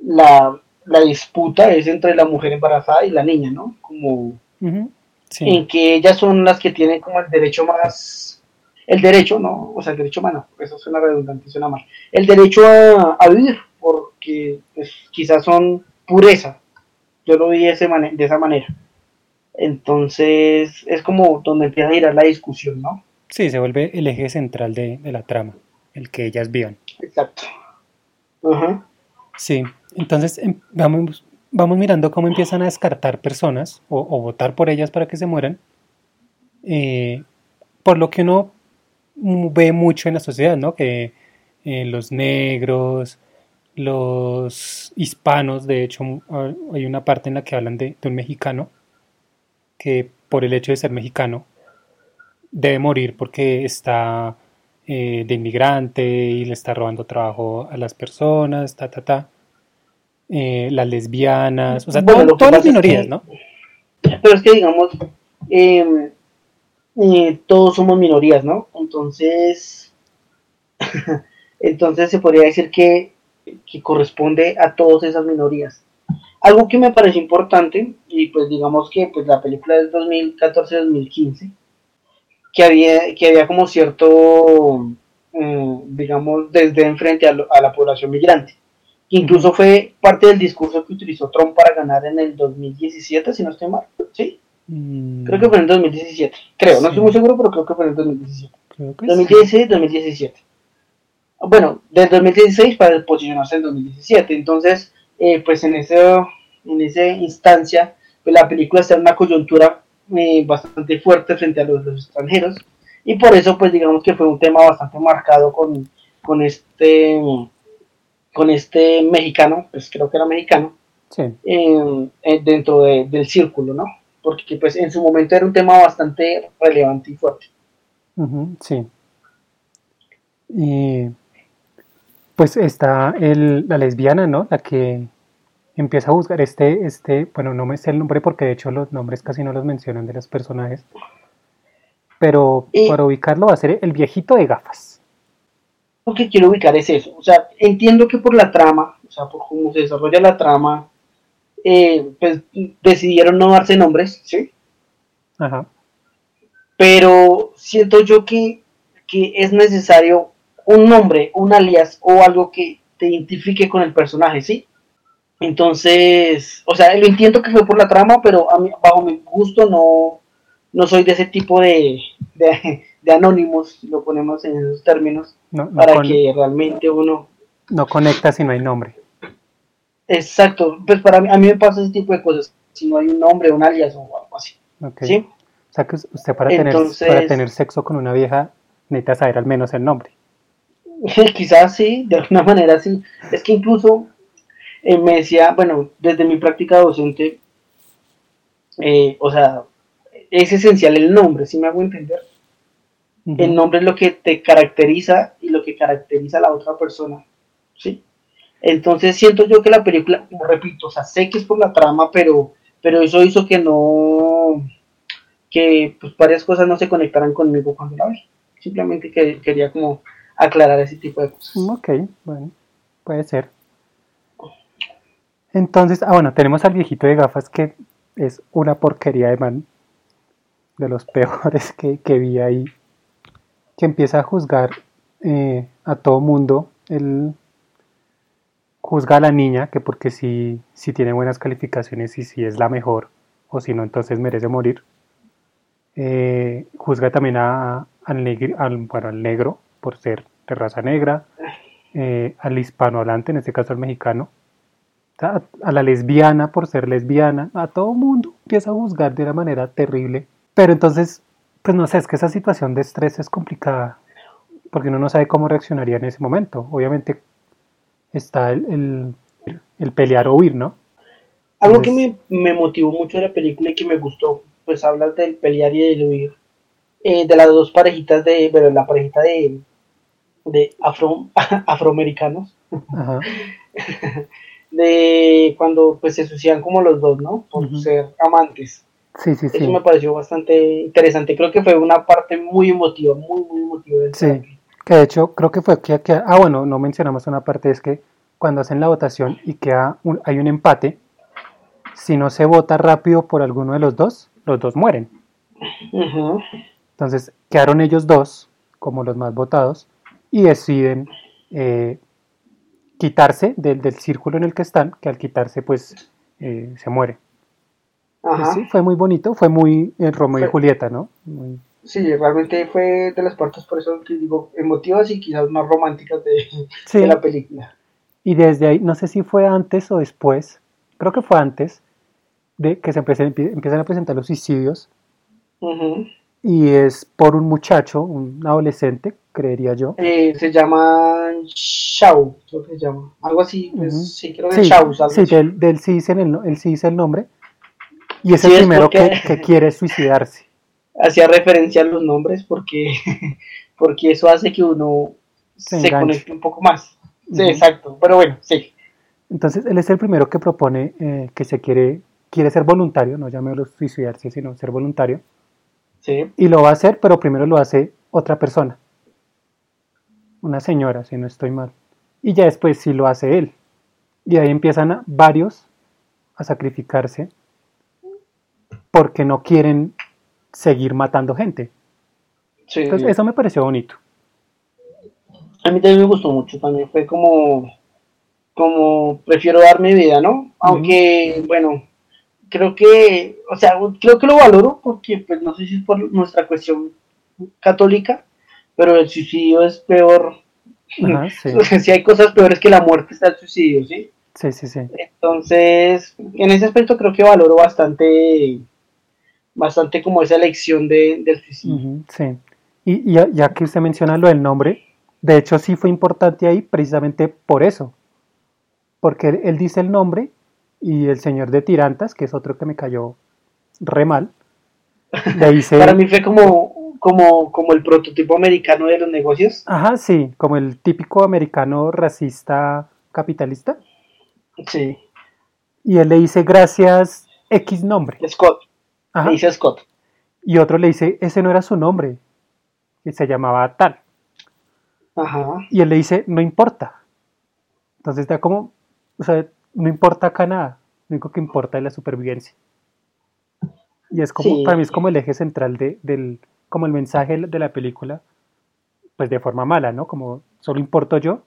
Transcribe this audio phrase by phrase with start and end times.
[0.00, 3.76] la, la disputa es entre la mujer embarazada y la niña, ¿no?
[3.80, 4.38] Como
[5.40, 8.42] en que ellas son las que tienen como el derecho más,
[8.86, 12.62] el derecho, no, o sea, el derecho humano, eso suena redundante, suena mal, el derecho
[12.66, 16.58] a, vivir, porque pues, quizás son pureza,
[17.26, 18.66] yo lo vi de, de esa manera.
[19.60, 23.02] Entonces es como donde empieza a ir la discusión, ¿no?
[23.30, 25.54] Sí, se vuelve el eje central de, la trama,
[25.94, 26.76] el que ellas vivan.
[27.00, 27.42] Exacto.
[29.36, 29.62] Sí,
[29.96, 35.06] entonces em, vamos, vamos mirando cómo empiezan a descartar personas o, votar por ellas para
[35.06, 35.58] que se mueran.
[36.64, 37.22] Eh,
[37.82, 38.52] por lo que uno
[39.14, 40.74] ve mucho en la sociedad, ¿no?
[40.74, 41.12] Que
[41.64, 43.18] eh, los negros,
[43.74, 46.04] los hispanos, de hecho
[46.72, 48.70] hay una parte en la que hablan de un mexicano
[49.78, 51.46] que por el hecho de ser mexicano
[52.50, 54.36] debe morir porque está
[54.86, 59.28] eh, de inmigrante y le está robando trabajo a las personas, ta, ta, ta.
[60.30, 63.22] Eh, las lesbianas, o sea, todas las minorías, ¿no?
[64.02, 64.90] Pero es que, digamos,
[65.48, 66.10] em,
[66.96, 68.68] eh, todos somos minorías, ¿no?
[68.74, 69.92] Entonces,
[71.60, 73.12] entonces se podría decir que,
[73.70, 75.82] que corresponde a todas esas minorías.
[76.40, 81.50] Algo que me parece importante, y pues digamos que pues la película es 2014-2015,
[82.52, 84.90] que había, que había como cierto,
[85.32, 88.56] mm, digamos, desde enfrente a, la población migrante.
[89.10, 93.50] Incluso fue parte del discurso que utilizó Trump para ganar en el 2017, si no
[93.50, 93.82] estoy mal.
[94.12, 94.38] ¿Sí?
[94.66, 95.24] Mm.
[95.24, 96.36] Creo que fue en el 2017.
[96.56, 98.54] Creo, no estoy muy seguro, pero creo que fue en el 2017.
[98.78, 100.40] 2016, 2017.
[101.40, 104.34] Bueno, del 2016 para posicionarse en 2017.
[104.34, 106.16] Entonces, eh, pues en, ese,
[106.64, 109.82] en esa instancia, pues la película está en una coyuntura
[110.16, 112.56] eh, bastante fuerte frente a los, extranjeros
[113.04, 115.88] y por eso pues digamos que fue un tema bastante marcado con,
[116.22, 117.20] con este
[118.34, 120.74] con este mexicano, pues creo que era mexicano,
[121.44, 123.84] eh, dentro del círculo, ¿no?
[124.22, 127.46] Porque pues en su momento era un tema bastante relevante y fuerte.
[128.60, 128.86] sí.
[130.50, 131.08] Y
[132.36, 134.46] pues está el, la lesbiana, ¿no?
[134.48, 135.08] La que
[135.80, 138.92] empieza a buscar este, este, bueno, no me sé el nombre porque de hecho los
[138.92, 140.84] nombres casi no los mencionan de los personajes.
[142.18, 145.00] Pero para ubicarlo va a ser el viejito de gafas.
[146.04, 147.14] Lo que quiero ubicar es eso.
[147.16, 150.88] O sea, entiendo que por la trama, o sea, por cómo se desarrolla la trama,
[151.62, 152.40] eh, pues
[152.82, 154.50] decidieron no darse nombres, ¿sí?
[155.38, 155.66] Ajá.
[156.76, 158.62] Pero siento yo que,
[159.06, 160.32] que es necesario
[160.64, 164.67] un nombre, un alias o algo que te identifique con el personaje, ¿sí?
[165.40, 169.22] Entonces, o sea, lo entiendo que fue por la trama, pero a mí, bajo mi
[169.24, 170.20] gusto no,
[170.72, 172.00] no soy de ese tipo de,
[172.34, 175.36] de, anónimos, lo ponemos en esos términos,
[175.74, 177.28] para que realmente uno...
[177.70, 178.96] No conecta si no hay nombre.
[180.08, 183.08] Exacto, pues para mí, a mí me pasa ese tipo de cosas, si no hay
[183.08, 184.56] un nombre, un alias o algo así.
[185.02, 185.26] ¿sí?
[185.70, 188.50] O sea que usted para, tener, para tener sexo con una vieja
[188.88, 190.10] necesita saber al menos el nombre.
[191.34, 193.02] Quizás sí, de alguna manera sí.
[193.30, 194.06] Es que incluso
[194.88, 197.40] eh, me decía, bueno, desde mi práctica docente,
[198.78, 199.64] eh, o sea,
[200.30, 202.20] es esencial el nombre, si me hago entender.
[203.36, 207.22] El nombre es lo que te caracteriza y lo que caracteriza a la otra persona,
[207.76, 208.02] ¿sí?
[208.62, 212.10] Entonces siento yo que la película, repito, o sea, sé que es por la trama,
[212.10, 214.66] pero, pero eso hizo que no,
[215.50, 218.24] que pues varias cosas no se conectaran conmigo cuando la vi.
[218.58, 220.00] Simplemente que, quería como
[220.34, 221.54] aclarar ese tipo de cosas.
[221.68, 221.90] Ok,
[222.24, 222.50] bueno,
[223.04, 223.57] puede ser.
[225.52, 227.74] Entonces, ah, bueno, tenemos al viejito de gafas que
[228.16, 229.66] es una porquería de man,
[230.76, 232.64] de los peores que, vi ahí,
[233.76, 234.70] que empieza a juzgar
[235.20, 236.70] eh, a todo mundo.
[236.88, 237.34] Él
[238.80, 242.68] juzga a la niña, que porque si, si tiene buenas calificaciones y si es la
[242.68, 243.08] mejor,
[243.48, 244.82] o si no, entonces merece morir.
[245.96, 248.26] Eh, juzga también a, al,
[248.58, 251.24] al, negro por ser de raza negra,
[251.94, 254.28] eh, al hispanohablante, en este caso al mexicano,
[255.20, 259.68] a, la lesbiana por ser lesbiana, a todo mundo empieza a juzgar de una manera
[259.68, 260.26] terrible.
[260.54, 261.22] Pero entonces,
[261.62, 263.98] pues no sé, es que esa situación de estrés es complicada,
[264.70, 266.66] porque uno no sabe cómo reaccionaría en ese momento.
[266.70, 267.20] Obviamente
[268.12, 269.14] está el,
[269.78, 270.74] el, pelear o huir, ¿no?
[271.60, 275.16] Algo que me, me, motivó mucho de la película y que me gustó, pues hablas
[275.16, 276.34] del pelear y del huir,
[277.02, 279.58] eh, de las dos parejitas de, bueno, la parejita de,
[280.44, 281.26] de afro,
[281.66, 282.54] afroamericanos.
[282.92, 283.18] Ajá.
[284.70, 287.44] de cuando pues se suicidan como los dos, ¿no?
[287.50, 288.84] Por ser amantes.
[289.18, 291.34] Sí, sí, Eso me pareció bastante interesante.
[291.36, 294.04] Creo que fue una parte muy emotiva, muy, muy emotiva.
[294.12, 294.42] sí,
[294.84, 298.00] que de hecho creo que fue que, ah, bueno, no mencionamos una parte, es que
[298.38, 300.98] cuando hacen la votación y queda un- hay un empate,
[301.94, 305.08] si no se vota rápido por alguno de los dos, los dos mueren.
[306.92, 308.48] Entonces quedaron ellos dos
[308.78, 309.88] como los más votados
[310.30, 311.08] y deciden
[311.50, 311.98] eh,
[312.98, 315.94] quitarse del, del círculo en el que están, que al quitarse pues
[316.40, 317.18] eh, se muere.
[318.20, 321.08] Pues sí, fue muy bonito, fue muy eh, Romeo y Julieta, ¿no?
[321.24, 325.66] Muy- Sí, realmente fue de las partes, por eso que digo, emotivas y quizás más
[325.66, 326.46] románticas de,
[326.84, 327.76] Sí, de la película.
[328.24, 330.60] y desde ahí, no sé si fue antes o después,
[330.98, 331.82] creo que fue antes,
[332.58, 334.90] de que se empiezan, empiezan a presentar los suicidios
[335.60, 336.06] Ujú.
[336.42, 339.94] Y es por un muchacho, un adolescente, creería yo.
[339.98, 343.12] Eh, se llama Shao, creo que se llama.
[343.22, 344.92] Algo así, pues, sí, creo que Sí, Shao.
[345.10, 347.26] sí, del, del sí dice el, no- él sí dice el nombre.
[348.22, 350.46] Y es Sí, el es primero porque- que, que quiere suicidarse.
[351.00, 352.92] Hacía referencia a los nombres porque,
[353.78, 355.12] porque eso hace que uno
[355.56, 356.98] Se conecte un poco más.
[357.32, 357.96] Sí, exacto.
[358.00, 358.72] Pero bueno, sí.
[359.30, 363.28] Entonces, él es el primero que propone eh, que se quiere, quiere ser voluntario, no
[363.28, 365.20] llamémoslo suicidarse, sino ser voluntario.
[366.00, 366.30] Sí.
[366.36, 368.78] Y lo va a hacer, pero primero lo hace otra persona.
[370.40, 371.72] Una señora, si no estoy mal.
[372.22, 373.52] Y ya después sí lo hace él.
[374.24, 375.66] Y ahí empiezan a- varios
[376.36, 377.28] a sacrificarse
[378.90, 379.94] porque no quieren
[380.52, 381.70] seguir matando gente.
[382.66, 382.80] sí.
[382.82, 383.94] Entonces, eso me pareció bonito.
[385.64, 387.70] A mí también me gustó mucho, también fue como,
[388.54, 390.52] como prefiero dar mi vida, ¿no?
[390.60, 391.82] Aunque, bueno,
[392.48, 395.98] creo que, o sea, creo que lo valoro porque, pues, no sé si es por
[396.12, 396.92] nuestra cuestión
[397.60, 398.24] católica,
[398.76, 400.36] pero el suicidio es peor.
[401.02, 401.50] Ajá, sí.
[401.50, 404.10] O sea, si hay cosas peores que la muerte, está el suicidio, ¿sí?
[404.34, 404.80] Sí, sí, sí.
[404.96, 408.60] Entonces, en ese aspecto creo que valoro bastante,
[409.54, 412.04] bastante como esa elección de, del suicidio.
[412.08, 412.36] Sí.
[412.84, 414.84] Y, y ya, ya que usted menciona lo del nombre,
[415.20, 417.92] de hecho sí fue importante ahí precisamente por eso.
[419.00, 420.30] Porque él, él dice el nombre
[420.80, 423.16] y el señor de Tirantas, que es otro que me cayó
[423.80, 424.30] re mal,
[425.36, 429.62] le dice, Para mí fue como, como, como el prototipo americano de los negocios.
[429.66, 433.78] ajá, sí, como el típico americano racista capitalista.
[434.66, 434.98] Sí,
[435.84, 438.18] Y él le dice, gracias, X nombre.
[438.28, 438.60] Scott.
[439.12, 439.26] Ajá.
[439.26, 439.80] Le dice Scott.
[440.42, 442.16] Y otro le dice, ese no era su nombre,
[443.04, 444.00] que se llamaba tal.
[445.14, 445.58] Ajá.
[445.70, 447.02] Y él le dice, no importa.
[447.98, 448.72] Entonces está como,
[449.18, 450.78] o sea, no importa acá nada.
[451.08, 452.54] Lo único que importa es la supervivencia.
[454.10, 454.62] Y es como, Sí.
[454.64, 458.22] para mí es como el eje central de, del, como el mensaje de la película,
[459.16, 460.06] pues de forma mala, ¿no?
[460.06, 461.42] Como solo importo yo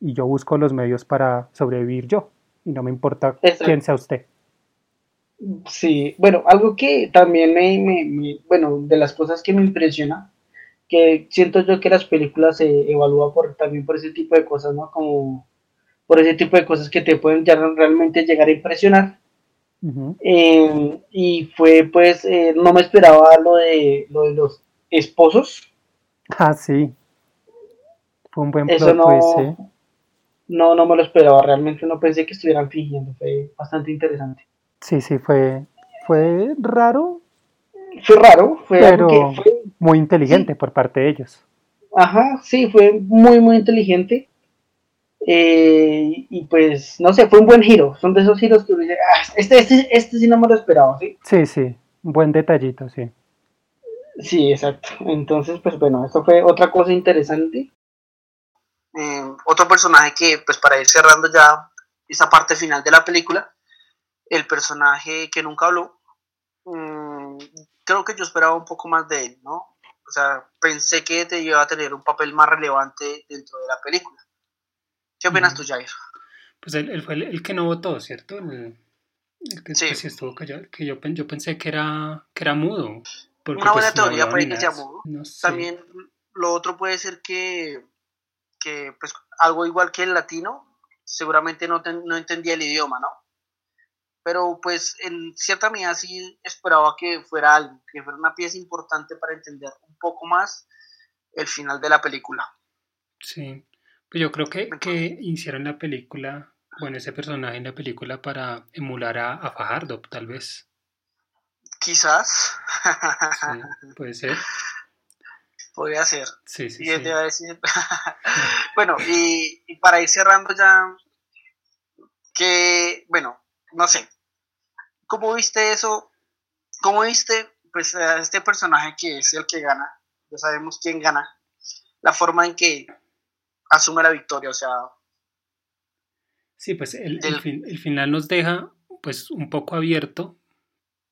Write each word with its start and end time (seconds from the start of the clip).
y 0.00 0.12
yo 0.14 0.26
busco 0.26 0.58
los 0.58 0.72
medios 0.72 1.04
para 1.04 1.48
sobrevivir 1.52 2.06
yo. 2.06 2.30
Y 2.64 2.72
no 2.72 2.82
me 2.82 2.90
importa 2.90 3.36
Exacto. 3.42 3.64
quién 3.66 3.82
sea 3.82 3.94
usted. 3.94 4.26
Sí, 5.68 6.14
bueno, 6.18 6.42
algo 6.46 6.74
que 6.76 7.10
también 7.12 7.52
me, 7.54 7.78
me- 7.78 8.04
me- 8.06 8.38
bueno, 8.48 8.78
de 8.80 8.96
las 8.96 9.12
cosas 9.12 9.42
que 9.42 9.52
me 9.52 9.62
impresiona, 9.62 10.32
que 10.88 11.26
siento 11.30 11.60
yo 11.60 11.78
que 11.78 11.90
las 11.90 12.04
películas 12.04 12.56
se 12.56 12.90
evalúan 12.90 13.34
por, 13.34 13.54
también 13.54 13.84
por 13.84 13.96
ese 13.96 14.12
tipo 14.12 14.34
de 14.34 14.44
cosas, 14.46 14.74
¿no? 14.74 14.90
Como 14.90 15.46
por 16.06 16.20
ese 16.20 16.34
tipo 16.34 16.56
de 16.56 16.64
cosas 16.64 16.88
que 16.88 17.00
te 17.00 17.16
pueden 17.16 17.44
ya 17.44 17.56
realmente 17.56 18.24
llegar 18.24 18.48
a 18.48 18.52
impresionar. 18.52 19.18
Eh, 20.20 21.00
y 21.10 21.44
fue 21.56 21.88
pues, 21.92 22.24
eh, 22.24 22.52
no 22.56 22.72
me 22.72 22.80
esperaba 22.80 23.36
lo 23.42 23.56
de, 23.56 24.06
lo 24.10 24.22
de 24.22 24.34
los 24.34 24.62
esposos. 24.90 25.72
Ah, 26.38 26.54
sí. 26.54 26.92
Fue 28.32 28.44
un 28.44 28.50
buen 28.50 28.68
Eso 28.68 28.92
no, 28.94 29.12
¿eh? 29.40 29.56
no, 30.48 30.74
no 30.74 30.86
me 30.86 30.96
lo 30.96 31.02
esperaba, 31.02 31.42
realmente 31.42 31.86
no 31.86 31.98
pensé 32.00 32.26
que 32.26 32.32
estuvieran 32.34 32.68
fingiendo, 32.70 33.14
fue 33.14 33.50
bastante 33.56 33.90
interesante. 33.92 34.46
Sí, 34.80 35.00
sí, 35.00 35.18
fue, 35.18 35.64
fue 36.06 36.54
raro, 36.58 37.20
Fue 38.02 38.16
raro, 38.16 38.58
fue 38.66 38.78
Pero- 38.80 39.32
fue, 39.34 39.62
muy 39.78 39.98
inteligente 39.98 40.54
por 40.54 40.72
parte 40.72 41.00
de 41.00 41.08
ellos. 41.10 41.42
ajá, 41.94 42.40
sí, 42.42 42.68
fue 42.70 42.92
muy, 43.00 43.40
muy 43.40 43.56
inteligente. 43.56 44.28
Eh, 45.28 46.26
y 46.30 46.44
pues, 46.44 47.00
no 47.00 47.12
sé, 47.12 47.28
fue 47.28 47.40
un 47.40 47.46
buen 47.46 47.60
giro. 47.60 47.96
Son 48.00 48.14
de 48.14 48.20
esos 48.22 48.38
giros 48.38 48.64
que 48.64 48.74
uno 48.74 48.82
dice, 48.82 48.94
"Ah, 48.94 49.22
este, 49.34 49.58
este, 49.58 49.88
este 49.96 50.18
sí 50.18 50.28
no 50.28 50.38
me 50.38 50.46
lo 50.46 50.54
esperaba, 50.54 50.96
¿sí? 51.00 51.18
Sí, 51.24 51.44
sí, 51.46 51.76
un 52.04 52.12
buen 52.12 52.30
detallito, 52.30 52.88
sí. 52.88 53.10
Sí, 54.18 54.52
exacto. 54.52 54.88
Entonces, 55.00 55.60
pues 55.60 55.78
bueno, 55.78 56.06
esto 56.06 56.24
fue 56.24 56.42
otra 56.44 56.70
cosa 56.70 56.92
interesante. 56.92 57.72
Eh, 58.94 59.30
otro 59.46 59.66
personaje 59.68 60.14
que, 60.16 60.38
pues 60.46 60.58
para 60.58 60.78
ir 60.80 60.86
cerrando 60.86 61.28
ya 61.32 61.70
esa 62.08 62.30
parte 62.30 62.54
final 62.54 62.82
de 62.84 62.92
la 62.92 63.04
película, 63.04 63.52
el 64.30 64.46
personaje 64.46 65.28
que 65.28 65.42
nunca 65.42 65.66
habló, 65.66 66.00
mm, 66.64 67.36
creo 67.84 68.04
que 68.04 68.14
yo 68.14 68.24
esperaba 68.24 68.54
un 68.54 68.64
poco 68.64 68.88
más 68.88 69.08
de 69.08 69.26
él, 69.26 69.38
¿no? 69.42 69.54
O 69.56 70.10
sea, 70.10 70.48
pensé 70.60 71.02
que 71.04 71.26
te 71.26 71.40
iba 71.40 71.60
a 71.60 71.66
tener 71.66 71.92
un 71.92 72.04
papel 72.04 72.32
más 72.32 72.48
relevante 72.48 73.26
dentro 73.28 73.58
de 73.58 73.66
la 73.66 73.80
película. 73.84 74.16
¿Qué 75.26 75.30
opinas 75.30 75.54
tú, 75.54 75.62
Jair? 75.66 75.88
Pues 76.60 76.74
él, 76.74 76.90
él 76.90 77.02
fue 77.02 77.14
el, 77.14 77.22
el 77.24 77.42
que 77.42 77.54
no 77.54 77.64
votó, 77.64 78.00
¿cierto? 78.00 78.38
El, 78.38 78.78
el 79.40 79.64
que 79.64 79.74
Sí. 79.74 79.86
pues, 79.88 79.98
sí 79.98 80.06
estuvo 80.06 80.34
callado, 80.34 80.62
que 80.70 80.84
yo, 80.86 81.00
yo 81.00 81.26
pensé 81.26 81.56
que 81.58 81.68
era, 81.68 82.26
que 82.34 82.44
era 82.44 82.54
mudo. 82.54 83.02
Porque, 83.44 83.62
Una 83.62 83.72
buena 83.72 83.88
pues, 83.88 83.96
no 83.96 84.02
teoría 84.04 84.22
hablaba 84.24 84.30
puede 84.30 84.48
que 84.48 84.56
sea 84.56 84.70
mudo. 84.70 85.00
No 85.04 85.24
sé. 85.24 85.40
También 85.42 85.84
lo 86.34 86.52
otro 86.52 86.76
puede 86.76 86.98
ser 86.98 87.22
que, 87.22 87.84
que 88.60 88.94
pues 88.98 89.12
algo 89.38 89.66
igual 89.66 89.92
que 89.92 90.02
el 90.02 90.14
latino, 90.14 90.78
seguramente 91.04 91.68
no, 91.68 91.82
ten- 91.82 92.04
no 92.04 92.16
entendía 92.16 92.54
el 92.54 92.62
idioma, 92.62 92.98
¿no? 93.00 93.08
Pero 94.24 94.58
pues 94.60 94.96
en 95.00 95.32
cierta 95.36 95.70
medida 95.70 95.94
sí 95.94 96.38
esperaba 96.42 96.96
que 96.98 97.22
fuera 97.22 97.54
algo, 97.54 97.80
que 97.92 98.02
fuera 98.02 98.18
una 98.18 98.34
pieza 98.34 98.56
importante 98.58 99.14
para 99.16 99.34
entender 99.34 99.70
un 99.88 99.96
poco 99.98 100.26
más 100.26 100.66
el 101.32 101.46
final 101.46 101.80
de 101.80 101.88
la 101.88 102.00
película. 102.00 102.44
Sí, 103.20 103.64
pues 104.10 104.20
yo 104.20 104.30
creo 104.32 104.46
que, 104.46 104.68
que 104.80 105.18
hicieron 105.20 105.64
la 105.64 105.78
película, 105.78 106.52
bueno, 106.80 106.96
ese 106.98 107.12
personaje 107.12 107.56
en 107.56 107.64
la 107.64 107.74
película 107.74 108.20
para 108.22 108.66
emular 108.72 109.18
a, 109.18 109.34
a 109.34 109.52
Fajardo, 109.52 110.00
tal 110.00 110.26
vez. 110.26 110.68
Quizás 111.80 112.56
Sí, 113.40 113.92
puede 113.96 114.14
ser. 114.14 114.36
podría 115.74 116.04
ser. 116.04 116.26
Sí, 116.44 116.70
sí, 116.70 116.84
Y 116.84 116.90
él 116.90 116.98
sí. 116.98 117.02
te 117.04 117.12
va 117.12 117.20
a 117.20 117.24
decir. 117.24 117.60
bueno, 118.76 118.96
y, 119.06 119.62
y 119.66 119.76
para 119.78 120.00
ir 120.00 120.08
cerrando 120.08 120.54
ya, 120.54 120.82
que, 122.34 123.04
bueno, 123.08 123.42
no 123.72 123.86
sé, 123.88 124.08
¿cómo 125.06 125.34
viste 125.34 125.72
eso? 125.72 126.10
¿Cómo 126.80 127.02
viste, 127.02 127.58
pues, 127.72 127.94
a 127.94 128.18
este 128.18 128.40
personaje 128.40 128.94
que 128.98 129.18
es 129.18 129.32
el 129.34 129.46
que 129.46 129.60
gana? 129.60 129.90
Ya 130.30 130.38
sabemos 130.38 130.78
quién 130.82 131.00
gana. 131.00 131.28
La 132.02 132.12
forma 132.12 132.46
en 132.46 132.54
que 132.54 132.86
asume 133.70 134.02
la 134.02 134.10
victoria, 134.10 134.50
o 134.50 134.54
sea, 134.54 134.68
Sí, 136.56 136.74
pues 136.74 136.94
el, 136.94 137.20
el, 137.22 137.78
final 137.78 138.10
nos 138.10 138.28
deja 138.28 138.72
pues 139.02 139.30
un 139.30 139.50
poco 139.50 139.76
abierto, 139.76 140.38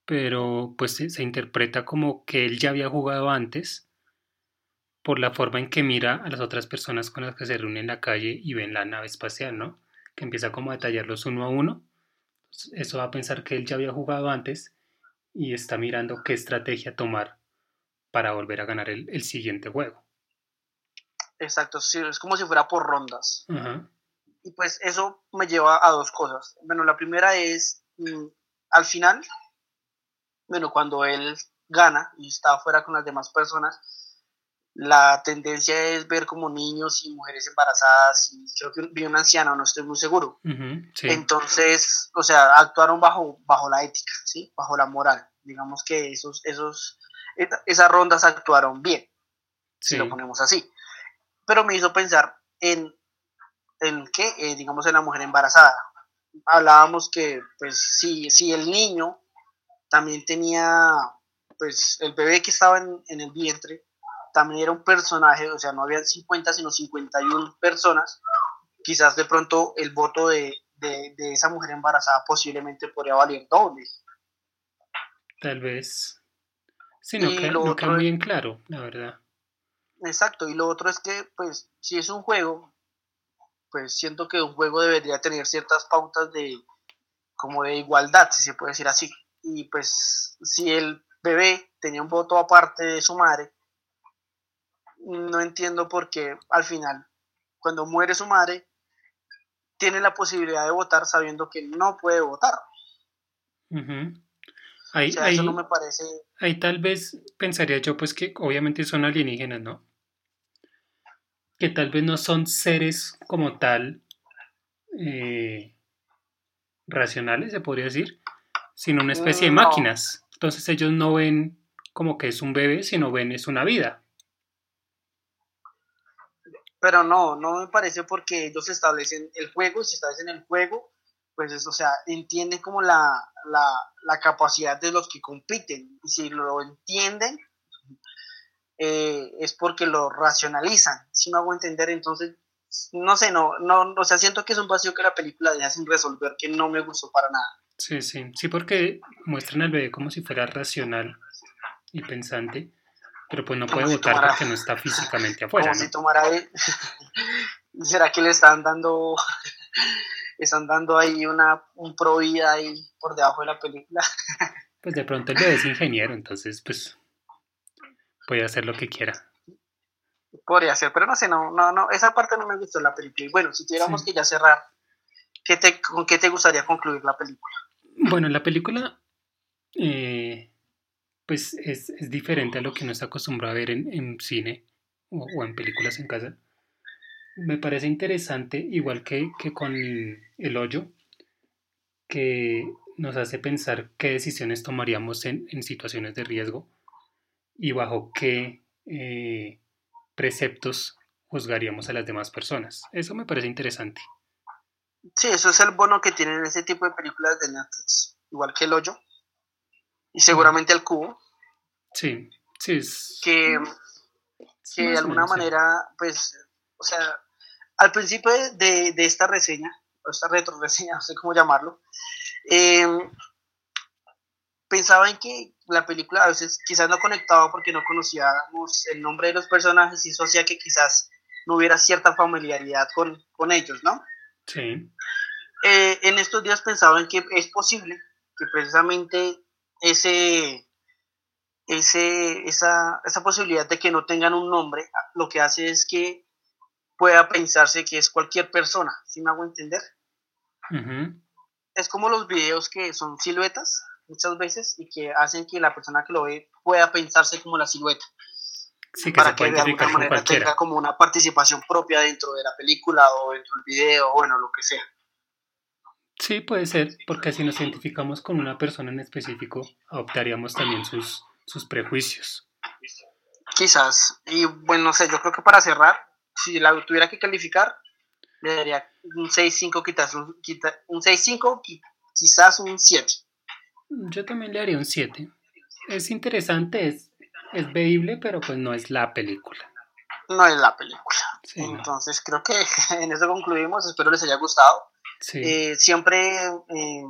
pero 0.06 0.74
pues 0.76 0.96
se, 0.96 1.22
interpreta 1.22 1.84
como 1.84 2.24
que 2.24 2.46
él 2.46 2.58
ya 2.58 2.70
había 2.70 2.88
jugado 2.88 3.30
antes 3.30 3.90
por 5.02 5.18
la 5.18 5.32
forma 5.32 5.58
en 5.58 5.68
que 5.68 5.82
mira 5.82 6.16
a 6.16 6.30
las 6.30 6.40
otras 6.40 6.66
personas 6.66 7.10
con 7.10 7.24
las 7.24 7.36
que 7.36 7.44
se 7.44 7.58
reúne 7.58 7.80
en 7.80 7.88
la 7.88 8.00
calle 8.00 8.40
y 8.42 8.54
ven 8.54 8.72
la 8.72 8.86
nave 8.86 9.06
espacial, 9.06 9.58
¿no? 9.58 9.80
Que 10.16 10.24
empieza 10.24 10.50
como 10.50 10.70
a 10.70 10.74
detallarlos 10.74 11.26
uno 11.26 11.44
a 11.44 11.50
uno. 11.50 11.86
Eso 12.72 12.98
va 12.98 13.04
a 13.04 13.10
pensar 13.10 13.44
que 13.44 13.56
él 13.56 13.66
ya 13.66 13.76
había 13.76 13.92
jugado 13.92 14.30
antes 14.30 14.74
y 15.34 15.52
está 15.52 15.76
mirando 15.76 16.22
qué 16.24 16.32
estrategia 16.32 16.96
tomar 16.96 17.38
para 18.10 18.32
volver 18.32 18.60
a 18.62 18.64
ganar 18.64 18.88
el, 18.88 19.22
siguiente 19.22 19.68
juego. 19.68 20.03
Exacto, 21.38 21.80
sí, 21.80 21.98
es 21.98 22.18
como 22.18 22.36
si 22.36 22.44
fuera 22.44 22.68
por 22.68 22.84
rondas. 22.84 23.46
Y 24.42 24.52
pues 24.52 24.78
eso 24.82 25.24
me 25.32 25.46
lleva 25.46 25.84
a 25.84 25.90
dos 25.90 26.10
cosas. 26.10 26.56
Bueno, 26.62 26.84
la 26.84 26.96
primera 26.96 27.34
es, 27.34 27.82
mm, 27.96 28.26
al 28.70 28.84
final, 28.84 29.24
bueno, 30.46 30.70
cuando 30.70 31.04
él 31.04 31.36
gana 31.68 32.12
y 32.18 32.28
está 32.28 32.54
afuera 32.54 32.84
con 32.84 32.94
las 32.94 33.04
demás 33.04 33.30
personas, 33.30 33.80
la 34.74 35.22
tendencia 35.24 35.80
es 35.90 36.06
ver 36.08 36.26
como 36.26 36.50
niños 36.50 37.04
y 37.04 37.14
mujeres 37.14 37.46
embarazadas 37.46 38.32
y 38.32 38.44
creo 38.58 38.72
que 38.72 38.92
vi 38.92 39.06
una 39.06 39.20
anciana, 39.20 39.54
no 39.54 39.62
estoy 39.62 39.84
muy 39.84 39.96
seguro. 39.96 40.40
Entonces, 41.02 42.10
o 42.14 42.22
sea, 42.22 42.54
actuaron 42.56 43.00
bajo, 43.00 43.38
bajo 43.46 43.70
la 43.70 43.84
ética, 43.84 44.12
¿sí? 44.24 44.52
Bajo 44.56 44.76
la 44.76 44.86
moral. 44.86 45.26
Digamos 45.42 45.84
que 45.84 46.10
esos, 46.10 46.40
esos 46.44 46.98
esas 47.66 47.90
rondas 47.90 48.24
actuaron 48.24 48.82
bien, 48.82 49.08
si 49.80 49.96
lo 49.96 50.08
ponemos 50.08 50.40
así. 50.40 50.70
Pero 51.46 51.64
me 51.64 51.74
hizo 51.74 51.92
pensar 51.92 52.36
en, 52.60 52.94
en 53.80 54.04
qué, 54.12 54.34
eh, 54.38 54.56
digamos, 54.56 54.86
en 54.86 54.94
la 54.94 55.02
mujer 55.02 55.22
embarazada. 55.22 55.74
Hablábamos 56.46 57.10
que, 57.10 57.40
pues, 57.58 57.78
si, 57.98 58.30
si 58.30 58.52
el 58.52 58.70
niño 58.70 59.20
también 59.88 60.24
tenía, 60.24 60.90
pues, 61.58 61.98
el 62.00 62.14
bebé 62.14 62.42
que 62.42 62.50
estaba 62.50 62.78
en, 62.78 63.02
en 63.08 63.20
el 63.20 63.30
vientre, 63.30 63.84
también 64.32 64.62
era 64.62 64.72
un 64.72 64.82
personaje, 64.82 65.50
o 65.50 65.58
sea, 65.58 65.72
no 65.72 65.84
había 65.84 66.02
50, 66.02 66.52
sino 66.52 66.70
51 66.70 67.56
personas, 67.60 68.20
quizás 68.82 69.14
de 69.14 69.24
pronto 69.24 69.74
el 69.76 69.92
voto 69.92 70.28
de, 70.28 70.52
de, 70.76 71.14
de 71.16 71.32
esa 71.32 71.48
mujer 71.50 71.70
embarazada 71.70 72.24
posiblemente 72.26 72.88
podría 72.88 73.14
valer 73.14 73.46
doble. 73.48 73.84
Tal 75.40 75.60
vez. 75.60 76.20
Sí, 77.00 77.18
no, 77.18 77.28
queda, 77.28 77.90
muy 77.90 78.00
bien 78.00 78.18
claro, 78.18 78.62
la 78.68 78.80
verdad. 78.80 79.20
Exacto, 80.04 80.48
y 80.48 80.54
lo 80.54 80.68
otro 80.68 80.90
es 80.90 81.00
que, 81.00 81.28
pues, 81.36 81.70
si 81.80 81.98
es 81.98 82.08
un 82.08 82.22
juego, 82.22 82.74
pues 83.70 83.96
siento 83.96 84.28
que 84.28 84.40
un 84.40 84.54
juego 84.54 84.82
debería 84.82 85.20
tener 85.20 85.46
ciertas 85.46 85.86
pautas 85.86 86.32
de, 86.32 86.56
como 87.34 87.64
de 87.64 87.76
igualdad, 87.76 88.28
si 88.30 88.42
se 88.42 88.54
puede 88.54 88.72
decir 88.72 88.86
así. 88.86 89.10
Y 89.42 89.64
pues, 89.64 90.36
si 90.42 90.70
el 90.70 91.04
bebé 91.22 91.72
tenía 91.80 92.02
un 92.02 92.08
voto 92.08 92.38
aparte 92.38 92.84
de 92.84 93.02
su 93.02 93.16
madre, 93.16 93.52
no 94.98 95.40
entiendo 95.40 95.88
por 95.88 96.10
qué 96.10 96.38
al 96.50 96.64
final, 96.64 97.06
cuando 97.58 97.86
muere 97.86 98.14
su 98.14 98.26
madre, 98.26 98.68
tiene 99.76 100.00
la 100.00 100.14
posibilidad 100.14 100.64
de 100.64 100.70
votar 100.70 101.06
sabiendo 101.06 101.50
que 101.50 101.66
no 101.66 101.96
puede 102.00 102.20
votar. 102.20 102.54
Ahí, 104.92 105.08
eso 105.08 105.42
no 105.42 105.52
me 105.52 105.64
parece. 105.64 106.04
Ahí 106.40 106.60
tal 106.60 106.78
vez 106.78 107.20
pensaría 107.36 107.78
yo, 107.78 107.96
pues 107.96 108.14
que 108.14 108.32
obviamente 108.36 108.84
son 108.84 109.04
alienígenas, 109.04 109.60
¿no? 109.60 109.84
Que 111.64 111.70
tal 111.70 111.88
vez 111.88 112.04
no 112.04 112.18
son 112.18 112.46
seres 112.46 113.18
como 113.26 113.58
tal 113.58 114.02
eh, 114.98 115.74
racionales, 116.86 117.52
se 117.52 117.60
podría 117.62 117.86
decir, 117.86 118.20
sino 118.74 119.02
una 119.02 119.14
especie 119.14 119.46
de 119.46 119.50
máquinas. 119.50 120.26
Entonces 120.34 120.68
ellos 120.68 120.92
no 120.92 121.14
ven 121.14 121.58
como 121.94 122.18
que 122.18 122.28
es 122.28 122.42
un 122.42 122.52
bebé, 122.52 122.82
sino 122.82 123.10
ven 123.10 123.32
es 123.32 123.46
una 123.46 123.64
vida. 123.64 124.04
Pero 126.80 127.02
no, 127.02 127.36
no 127.36 127.60
me 127.60 127.68
parece 127.68 128.04
porque 128.04 128.48
ellos 128.48 128.68
establecen 128.68 129.30
el 129.32 129.50
juego, 129.50 129.82
si 129.82 129.94
establecen 129.94 130.28
el 130.28 130.44
juego, 130.44 130.92
pues 131.34 131.66
o 131.66 131.72
sea, 131.72 131.92
entienden 132.04 132.60
como 132.60 132.82
la, 132.82 133.10
capacidad 134.22 134.78
de 134.78 134.92
los 134.92 135.08
que 135.08 135.22
compiten. 135.22 135.98
Y 136.02 136.08
si 136.10 136.28
lo 136.28 136.60
entienden, 136.60 137.38
eh, 138.78 139.30
es 139.38 139.54
porque 139.54 139.86
lo 139.86 140.10
racionalizan. 140.10 140.98
Si 141.12 141.30
no 141.30 141.38
hago 141.38 141.52
entender, 141.52 141.90
entonces, 141.90 142.36
no 142.92 143.16
sé, 143.16 143.30
no, 143.30 143.58
no, 143.60 143.94
o 143.96 144.04
sea, 144.04 144.18
siento 144.18 144.44
que 144.44 144.52
es 144.52 144.58
un 144.58 144.68
vacío 144.68 144.94
que 144.94 145.02
la 145.02 145.14
película 145.14 145.52
deja 145.52 145.70
sin 145.70 145.86
resolver, 145.86 146.34
que 146.38 146.48
no 146.48 146.68
me 146.68 146.80
gustó 146.80 147.10
para 147.10 147.28
nada. 147.30 147.46
Sí, 147.78 148.02
sí, 148.02 148.30
sí, 148.34 148.48
porque 148.48 149.00
muestran 149.26 149.62
al 149.62 149.70
bebé 149.70 149.90
como 149.90 150.10
si 150.10 150.22
fuera 150.22 150.46
racional 150.46 151.18
y 151.92 152.02
pensante, 152.02 152.72
pero 153.30 153.44
pues 153.44 153.58
no 153.58 153.66
puede 153.66 153.86
votar 153.86 154.28
porque 154.28 154.44
no 154.44 154.54
está 154.54 154.76
físicamente 154.76 155.44
afuera. 155.44 155.72
Como 155.72 155.80
si 155.80 155.90
tomara... 155.90 156.22
¿Será 157.82 158.12
que 158.12 158.22
le 158.22 158.30
están 158.30 158.62
dando 158.62 159.16
están 160.38 160.66
dando 160.66 160.98
ahí 160.98 161.26
una, 161.26 161.62
un 161.74 161.94
pro 161.94 162.18
vida 162.18 162.52
ahí 162.52 162.74
por 162.98 163.14
debajo 163.14 163.42
de 163.42 163.46
la 163.46 163.58
película. 163.58 164.02
Pues 164.80 164.94
de 164.94 165.04
pronto 165.04 165.32
él 165.32 165.42
es 165.42 165.64
ingeniero, 165.64 166.14
entonces 166.14 166.62
pues 166.64 166.98
puede 168.26 168.44
hacer 168.44 168.64
lo 168.64 168.74
que 168.74 168.88
quiera. 168.88 169.12
Podría 170.44 170.74
ser, 170.74 170.92
pero 170.92 171.06
no 171.06 171.14
sé, 171.14 171.28
no, 171.28 171.52
no, 171.52 171.72
no, 171.72 171.90
esa 171.90 172.12
parte 172.14 172.36
no 172.36 172.46
me 172.46 172.56
gustó 172.56 172.80
la 172.80 172.94
película. 172.94 173.26
Y 173.26 173.30
bueno, 173.30 173.52
si 173.52 173.66
tuviéramos 173.66 174.04
que 174.04 174.12
ya 174.12 174.24
cerrar, 174.24 174.58
¿qué 175.44 175.56
te, 175.56 175.80
¿con 175.80 176.06
qué 176.06 176.18
te 176.18 176.28
gustaría 176.28 176.66
concluir 176.66 177.04
la 177.04 177.16
película? 177.16 177.54
Bueno, 178.10 178.28
la 178.28 178.42
película 178.42 179.00
eh, 179.74 180.50
pues 181.26 181.54
es, 181.54 181.92
diferente 182.10 182.58
a 182.58 182.62
lo 182.62 182.74
que 182.74 182.84
uno 182.84 182.92
está 182.92 183.06
acostumbrado 183.06 183.52
a 183.52 183.58
ver 183.58 183.70
en, 183.70 184.18
cine 184.20 184.66
o 185.10 185.44
en 185.44 185.54
películas 185.54 185.98
en 185.98 186.08
casa 186.08 186.36
me 187.36 187.58
parece 187.58 187.86
interesante, 187.86 188.58
igual 188.58 189.02
que, 189.02 189.30
con 189.52 189.74
el 189.76 190.56
hoyo, 190.56 190.86
que 192.08 192.64
nos 192.96 193.16
hace 193.16 193.38
pensar 193.38 193.90
qué 193.98 194.10
decisiones 194.10 194.62
tomaríamos 194.62 195.24
en, 195.24 195.62
situaciones 195.62 196.14
de 196.14 196.24
riesgo 196.24 196.68
y 197.56 197.72
bajo 197.72 198.10
qué 198.12 198.64
eh, 198.86 199.60
preceptos 200.14 200.96
juzgaríamos 201.26 201.88
a 201.88 201.92
las 201.92 202.06
demás 202.06 202.30
personas. 202.30 202.82
Eso 202.92 203.14
me 203.14 203.26
parece 203.26 203.46
interesante. 203.46 204.00
Sí, 205.16 205.28
eso 205.28 205.50
es 205.50 205.60
el 205.60 205.72
bono 205.72 206.00
que 206.00 206.12
tienen 206.12 206.44
ese 206.46 206.62
tipo 206.62 206.86
de 206.86 206.92
películas 206.92 207.38
de 207.40 207.48
Netflix, 207.52 208.16
igual 208.30 208.54
que 208.56 208.64
el 208.64 208.72
hoyo 208.72 208.96
y 210.12 210.20
seguramente 210.20 210.72
el 210.72 210.82
cubo. 210.82 211.20
Sí, 211.92 212.30
sí. 212.58 212.76
Es, 212.76 213.20
que, 213.22 213.58
que 214.74 214.82
de 214.82 214.98
alguna 214.98 215.26
manera, 215.26 215.60
pues, 215.98 216.34
o 216.76 216.84
sea, 216.84 217.20
al 217.76 217.92
principio 217.92 218.30
de, 218.54 218.92
de 218.92 219.04
esta 219.04 219.26
reseña, 219.26 219.70
o 220.04 220.10
esta 220.10 220.28
retro 220.28 220.58
reseña, 220.60 220.94
no 220.94 221.00
sé 221.00 221.14
cómo 221.14 221.34
llamarlo, 221.34 221.80
em, 222.44 223.10
pensaba 224.68 225.10
en 225.10 225.18
que 225.18 225.53
la 225.66 225.86
película 225.86 226.24
a 226.24 226.28
veces 226.28 226.58
quizás 226.66 226.88
no 226.88 226.98
conectaba 226.98 227.50
porque 227.50 227.72
no 227.72 227.82
conocíamos 227.84 228.86
el 228.92 229.00
nombre 229.00 229.28
de 229.28 229.34
los 229.34 229.48
personajes 229.48 230.04
y 230.04 230.10
eso 230.10 230.24
hacía 230.24 230.44
que 230.44 230.58
quizás 230.58 231.10
no 231.46 231.56
hubiera 231.56 231.78
cierta 231.78 232.14
familiaridad 232.14 232.88
con, 232.94 233.22
con 233.32 233.52
ellos, 233.52 233.82
¿no? 233.82 234.02
Sí. 234.46 234.90
Eh, 235.64 235.98
en 236.02 236.18
estos 236.18 236.42
días 236.42 236.62
pensaba 236.62 237.00
en 237.00 237.08
que 237.08 237.24
es 237.30 237.48
posible 237.48 237.98
que 238.36 238.46
precisamente 238.52 239.38
ese, 239.80 240.68
ese, 241.66 242.46
esa, 242.46 243.00
esa 243.04 243.22
posibilidad 243.22 243.68
de 243.68 243.78
que 243.78 243.90
no 243.90 244.04
tengan 244.04 244.34
un 244.34 244.50
nombre 244.50 244.90
lo 245.14 245.28
que 245.28 245.40
hace 245.40 245.68
es 245.68 245.86
que 245.88 246.26
pueda 246.96 247.28
pensarse 247.28 247.84
que 247.84 247.98
es 247.98 248.10
cualquier 248.10 248.50
persona, 248.50 248.92
si 249.06 249.22
me 249.22 249.30
hago 249.30 249.44
entender? 249.44 249.82
Es 251.74 251.88
como 251.88 252.08
los 252.08 252.26
videos 252.26 252.68
que 252.68 252.92
son 252.94 253.18
siluetas 253.18 253.84
muchas 254.08 254.36
veces 254.38 254.74
y 254.78 254.88
que 254.88 255.12
hacen 255.12 255.46
que 255.46 255.60
la 255.60 255.74
persona 255.74 256.04
que 256.06 256.12
lo 256.12 256.24
ve 256.24 256.50
pueda 256.62 256.90
pensarse 256.92 257.40
como 257.42 257.58
la 257.58 257.66
silueta. 257.66 258.04
Sí, 258.92 259.12
que 259.12 259.16
para 259.16 259.34
que 259.34 259.50
de 259.50 259.60
alguna 259.60 259.88
manera 259.88 260.22
tenga 260.22 260.54
como 260.54 260.76
una 260.76 260.96
participación 260.96 261.62
propia 261.68 262.00
dentro 262.00 262.32
de 262.32 262.44
la 262.44 262.56
película 262.56 263.02
o 263.22 263.32
dentro 263.32 263.52
del 263.56 263.64
video, 263.66 264.10
o 264.10 264.14
bueno, 264.14 264.38
lo 264.38 264.50
que 264.54 264.62
sea. 264.62 264.82
Sí, 266.18 266.40
puede 266.40 266.66
ser, 266.66 266.96
porque 267.06 267.32
si 267.32 267.42
nos 267.42 267.60
identificamos 267.60 268.22
con 268.22 268.38
una 268.38 268.56
persona 268.56 268.92
en 268.92 269.00
específico, 269.00 269.68
adoptaríamos 269.90 270.54
también 270.54 270.84
sus, 270.84 271.24
sus 271.44 271.66
prejuicios. 271.66 272.48
Quizás. 273.56 274.22
Y 274.26 274.44
bueno, 274.44 274.84
no 274.84 274.92
sé, 274.92 275.08
yo 275.08 275.20
creo 275.20 275.32
que 275.32 275.42
para 275.42 275.60
cerrar, 275.60 275.98
si 276.34 276.60
la 276.60 276.84
tuviera 276.86 277.10
que 277.10 277.18
calificar, 277.18 277.76
le 278.42 278.54
daría 278.54 278.88
un 279.16 279.28
6-5, 279.28 279.82
quizás 279.84 280.14
un, 280.14 280.36
un 280.86 281.00
6-5, 281.00 281.60
quizás 282.14 282.60
un 282.60 282.78
7. 282.78 283.12
Yo 283.88 284.24
también 284.24 284.52
le 284.52 284.60
haría 284.60 284.78
un 284.78 284.84
7. 284.84 285.30
Es 285.88 286.10
interesante, 286.10 286.88
es, 286.88 287.10
es 287.52 287.72
veíble, 287.72 288.16
pero 288.16 288.40
pues 288.40 288.58
no 288.58 288.74
es 288.74 288.90
la 288.90 289.12
película. 289.12 289.60
No 290.28 290.46
es 290.46 290.56
la 290.56 290.76
película. 290.76 291.18
Entonces 291.54 292.20
creo 292.24 292.42
que 292.42 292.54
en 293.02 293.12
eso 293.12 293.28
concluimos. 293.28 293.86
Espero 293.86 294.10
les 294.10 294.22
haya 294.22 294.36
gustado. 294.36 294.90
Eh, 295.32 295.76
siempre, 295.76 296.46
eh, 296.46 297.04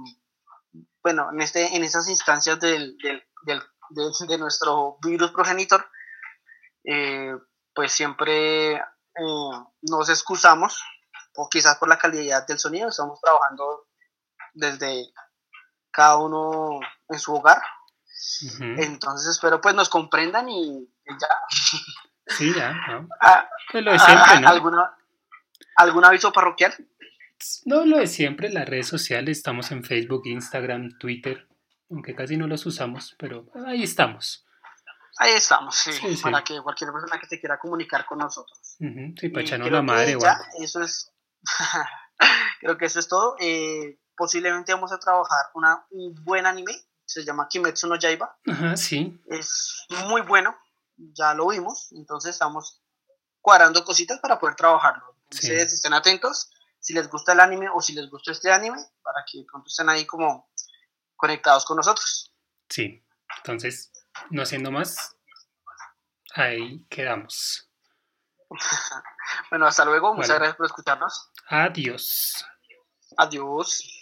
bueno, 1.02 1.30
en, 1.32 1.40
este, 1.40 1.74
en 1.74 1.82
esas 1.84 2.08
instancias 2.08 2.60
del, 2.60 2.96
del, 2.98 3.22
del, 3.42 3.62
de, 4.28 4.38
nuestro 4.38 4.98
virus 5.02 5.32
progenitor, 5.32 5.84
eh, 6.84 7.34
pues 7.74 7.92
siempre 7.92 8.80
nos 9.82 10.08
excusamos, 10.08 10.80
o 11.36 11.48
quizás 11.48 11.76
por 11.78 11.88
la 11.88 11.98
calidad 11.98 12.46
del 12.46 12.58
sonido, 12.58 12.88
estamos 12.88 13.20
trabajando 13.20 13.86
desde 14.52 15.12
cada 15.94 16.18
uno 16.18 16.80
en 17.08 17.18
su 17.18 17.34
hogar. 17.34 17.62
Entonces 18.60 19.30
espero 19.30 19.60
pues 19.60 19.74
nos 19.74 19.88
comprendan 19.88 20.48
y, 20.48 20.88
ya. 21.06 21.28
Sí, 22.26 22.52
ya, 22.54 22.72
¿no? 22.88 23.08
Ah, 23.20 23.48
pues 23.70 23.84
lo 23.84 23.92
de 23.92 23.98
siempre, 23.98 24.32
ah, 24.32 24.40
¿no? 24.40 24.48
¿Alguna, 24.48 24.96
¿Algún 25.76 26.04
aviso 26.04 26.32
parroquial? 26.32 26.74
No, 27.66 27.84
lo 27.84 27.98
de 27.98 28.06
siempre, 28.06 28.48
las 28.48 28.66
redes 28.66 28.88
sociales, 28.88 29.36
estamos 29.36 29.70
en 29.70 29.84
Facebook, 29.84 30.22
Instagram, 30.24 30.96
Twitter, 30.98 31.46
aunque 31.90 32.14
casi 32.14 32.36
no 32.36 32.46
los 32.46 32.64
usamos, 32.64 33.14
pero 33.18 33.46
ahí 33.66 33.82
estamos. 33.82 34.46
Ahí 35.18 35.32
estamos, 35.32 35.76
sí, 35.76 35.92
para 36.22 36.42
que 36.42 36.60
cualquier 36.62 36.90
persona 36.90 37.20
que 37.20 37.26
se 37.26 37.38
quiera 37.38 37.58
comunicar 37.58 38.06
con 38.06 38.18
nosotros. 38.18 38.58
sí, 38.78 39.28
para 39.28 39.42
echarnos 39.42 39.70
la 39.70 39.82
madre, 39.82 40.16
ya, 40.20 40.38
Eso 40.60 40.82
es, 40.82 41.12
creo 42.60 42.78
que 42.78 42.86
eso 42.86 42.98
es 42.98 43.06
todo. 43.06 43.36
Eh, 43.38 43.98
posiblemente 44.16 44.72
vamos 44.72 44.92
a 44.92 44.98
trabajar 44.98 45.46
una, 45.54 45.86
un 45.90 46.14
buen 46.24 46.46
anime, 46.46 46.72
se 47.04 47.24
llama 47.24 47.48
Kimetsu 47.48 47.86
no 47.86 47.96
Yaiba. 47.96 48.36
Ajá, 48.46 48.76
sí. 48.76 49.20
Es 49.26 49.86
muy 50.06 50.22
bueno, 50.22 50.56
ya 50.96 51.34
lo 51.34 51.48
vimos, 51.48 51.92
entonces 51.92 52.32
estamos 52.32 52.82
cuadrando 53.40 53.84
cositas 53.84 54.18
para 54.20 54.38
poder 54.38 54.56
trabajarlo. 54.56 55.16
Entonces 55.24 55.72
estén 55.72 55.92
atentos 55.92 56.50
si 56.84 56.92
les 56.92 57.08
gusta 57.08 57.32
el 57.32 57.40
anime 57.40 57.68
o 57.74 57.80
si 57.80 57.94
les 57.94 58.10
gusta 58.10 58.32
este 58.32 58.52
anime, 58.52 58.78
para 59.02 59.24
que 59.30 59.42
pronto 59.50 59.68
estén 59.68 59.88
ahí 59.88 60.04
como 60.06 60.50
conectados 61.16 61.64
con 61.64 61.78
nosotros. 61.78 62.30
Sí, 62.68 63.02
entonces, 63.38 63.90
no 64.30 64.42
haciendo 64.42 64.70
más, 64.70 65.16
ahí 66.34 66.84
quedamos. 66.90 67.70
bueno, 69.50 69.66
hasta 69.66 69.84
luego, 69.86 70.14
muchas 70.14 70.36
gracias 70.36 70.56
por 70.56 70.66
escucharnos. 70.66 71.30
Adiós. 71.48 72.44
Adiós. 73.16 73.93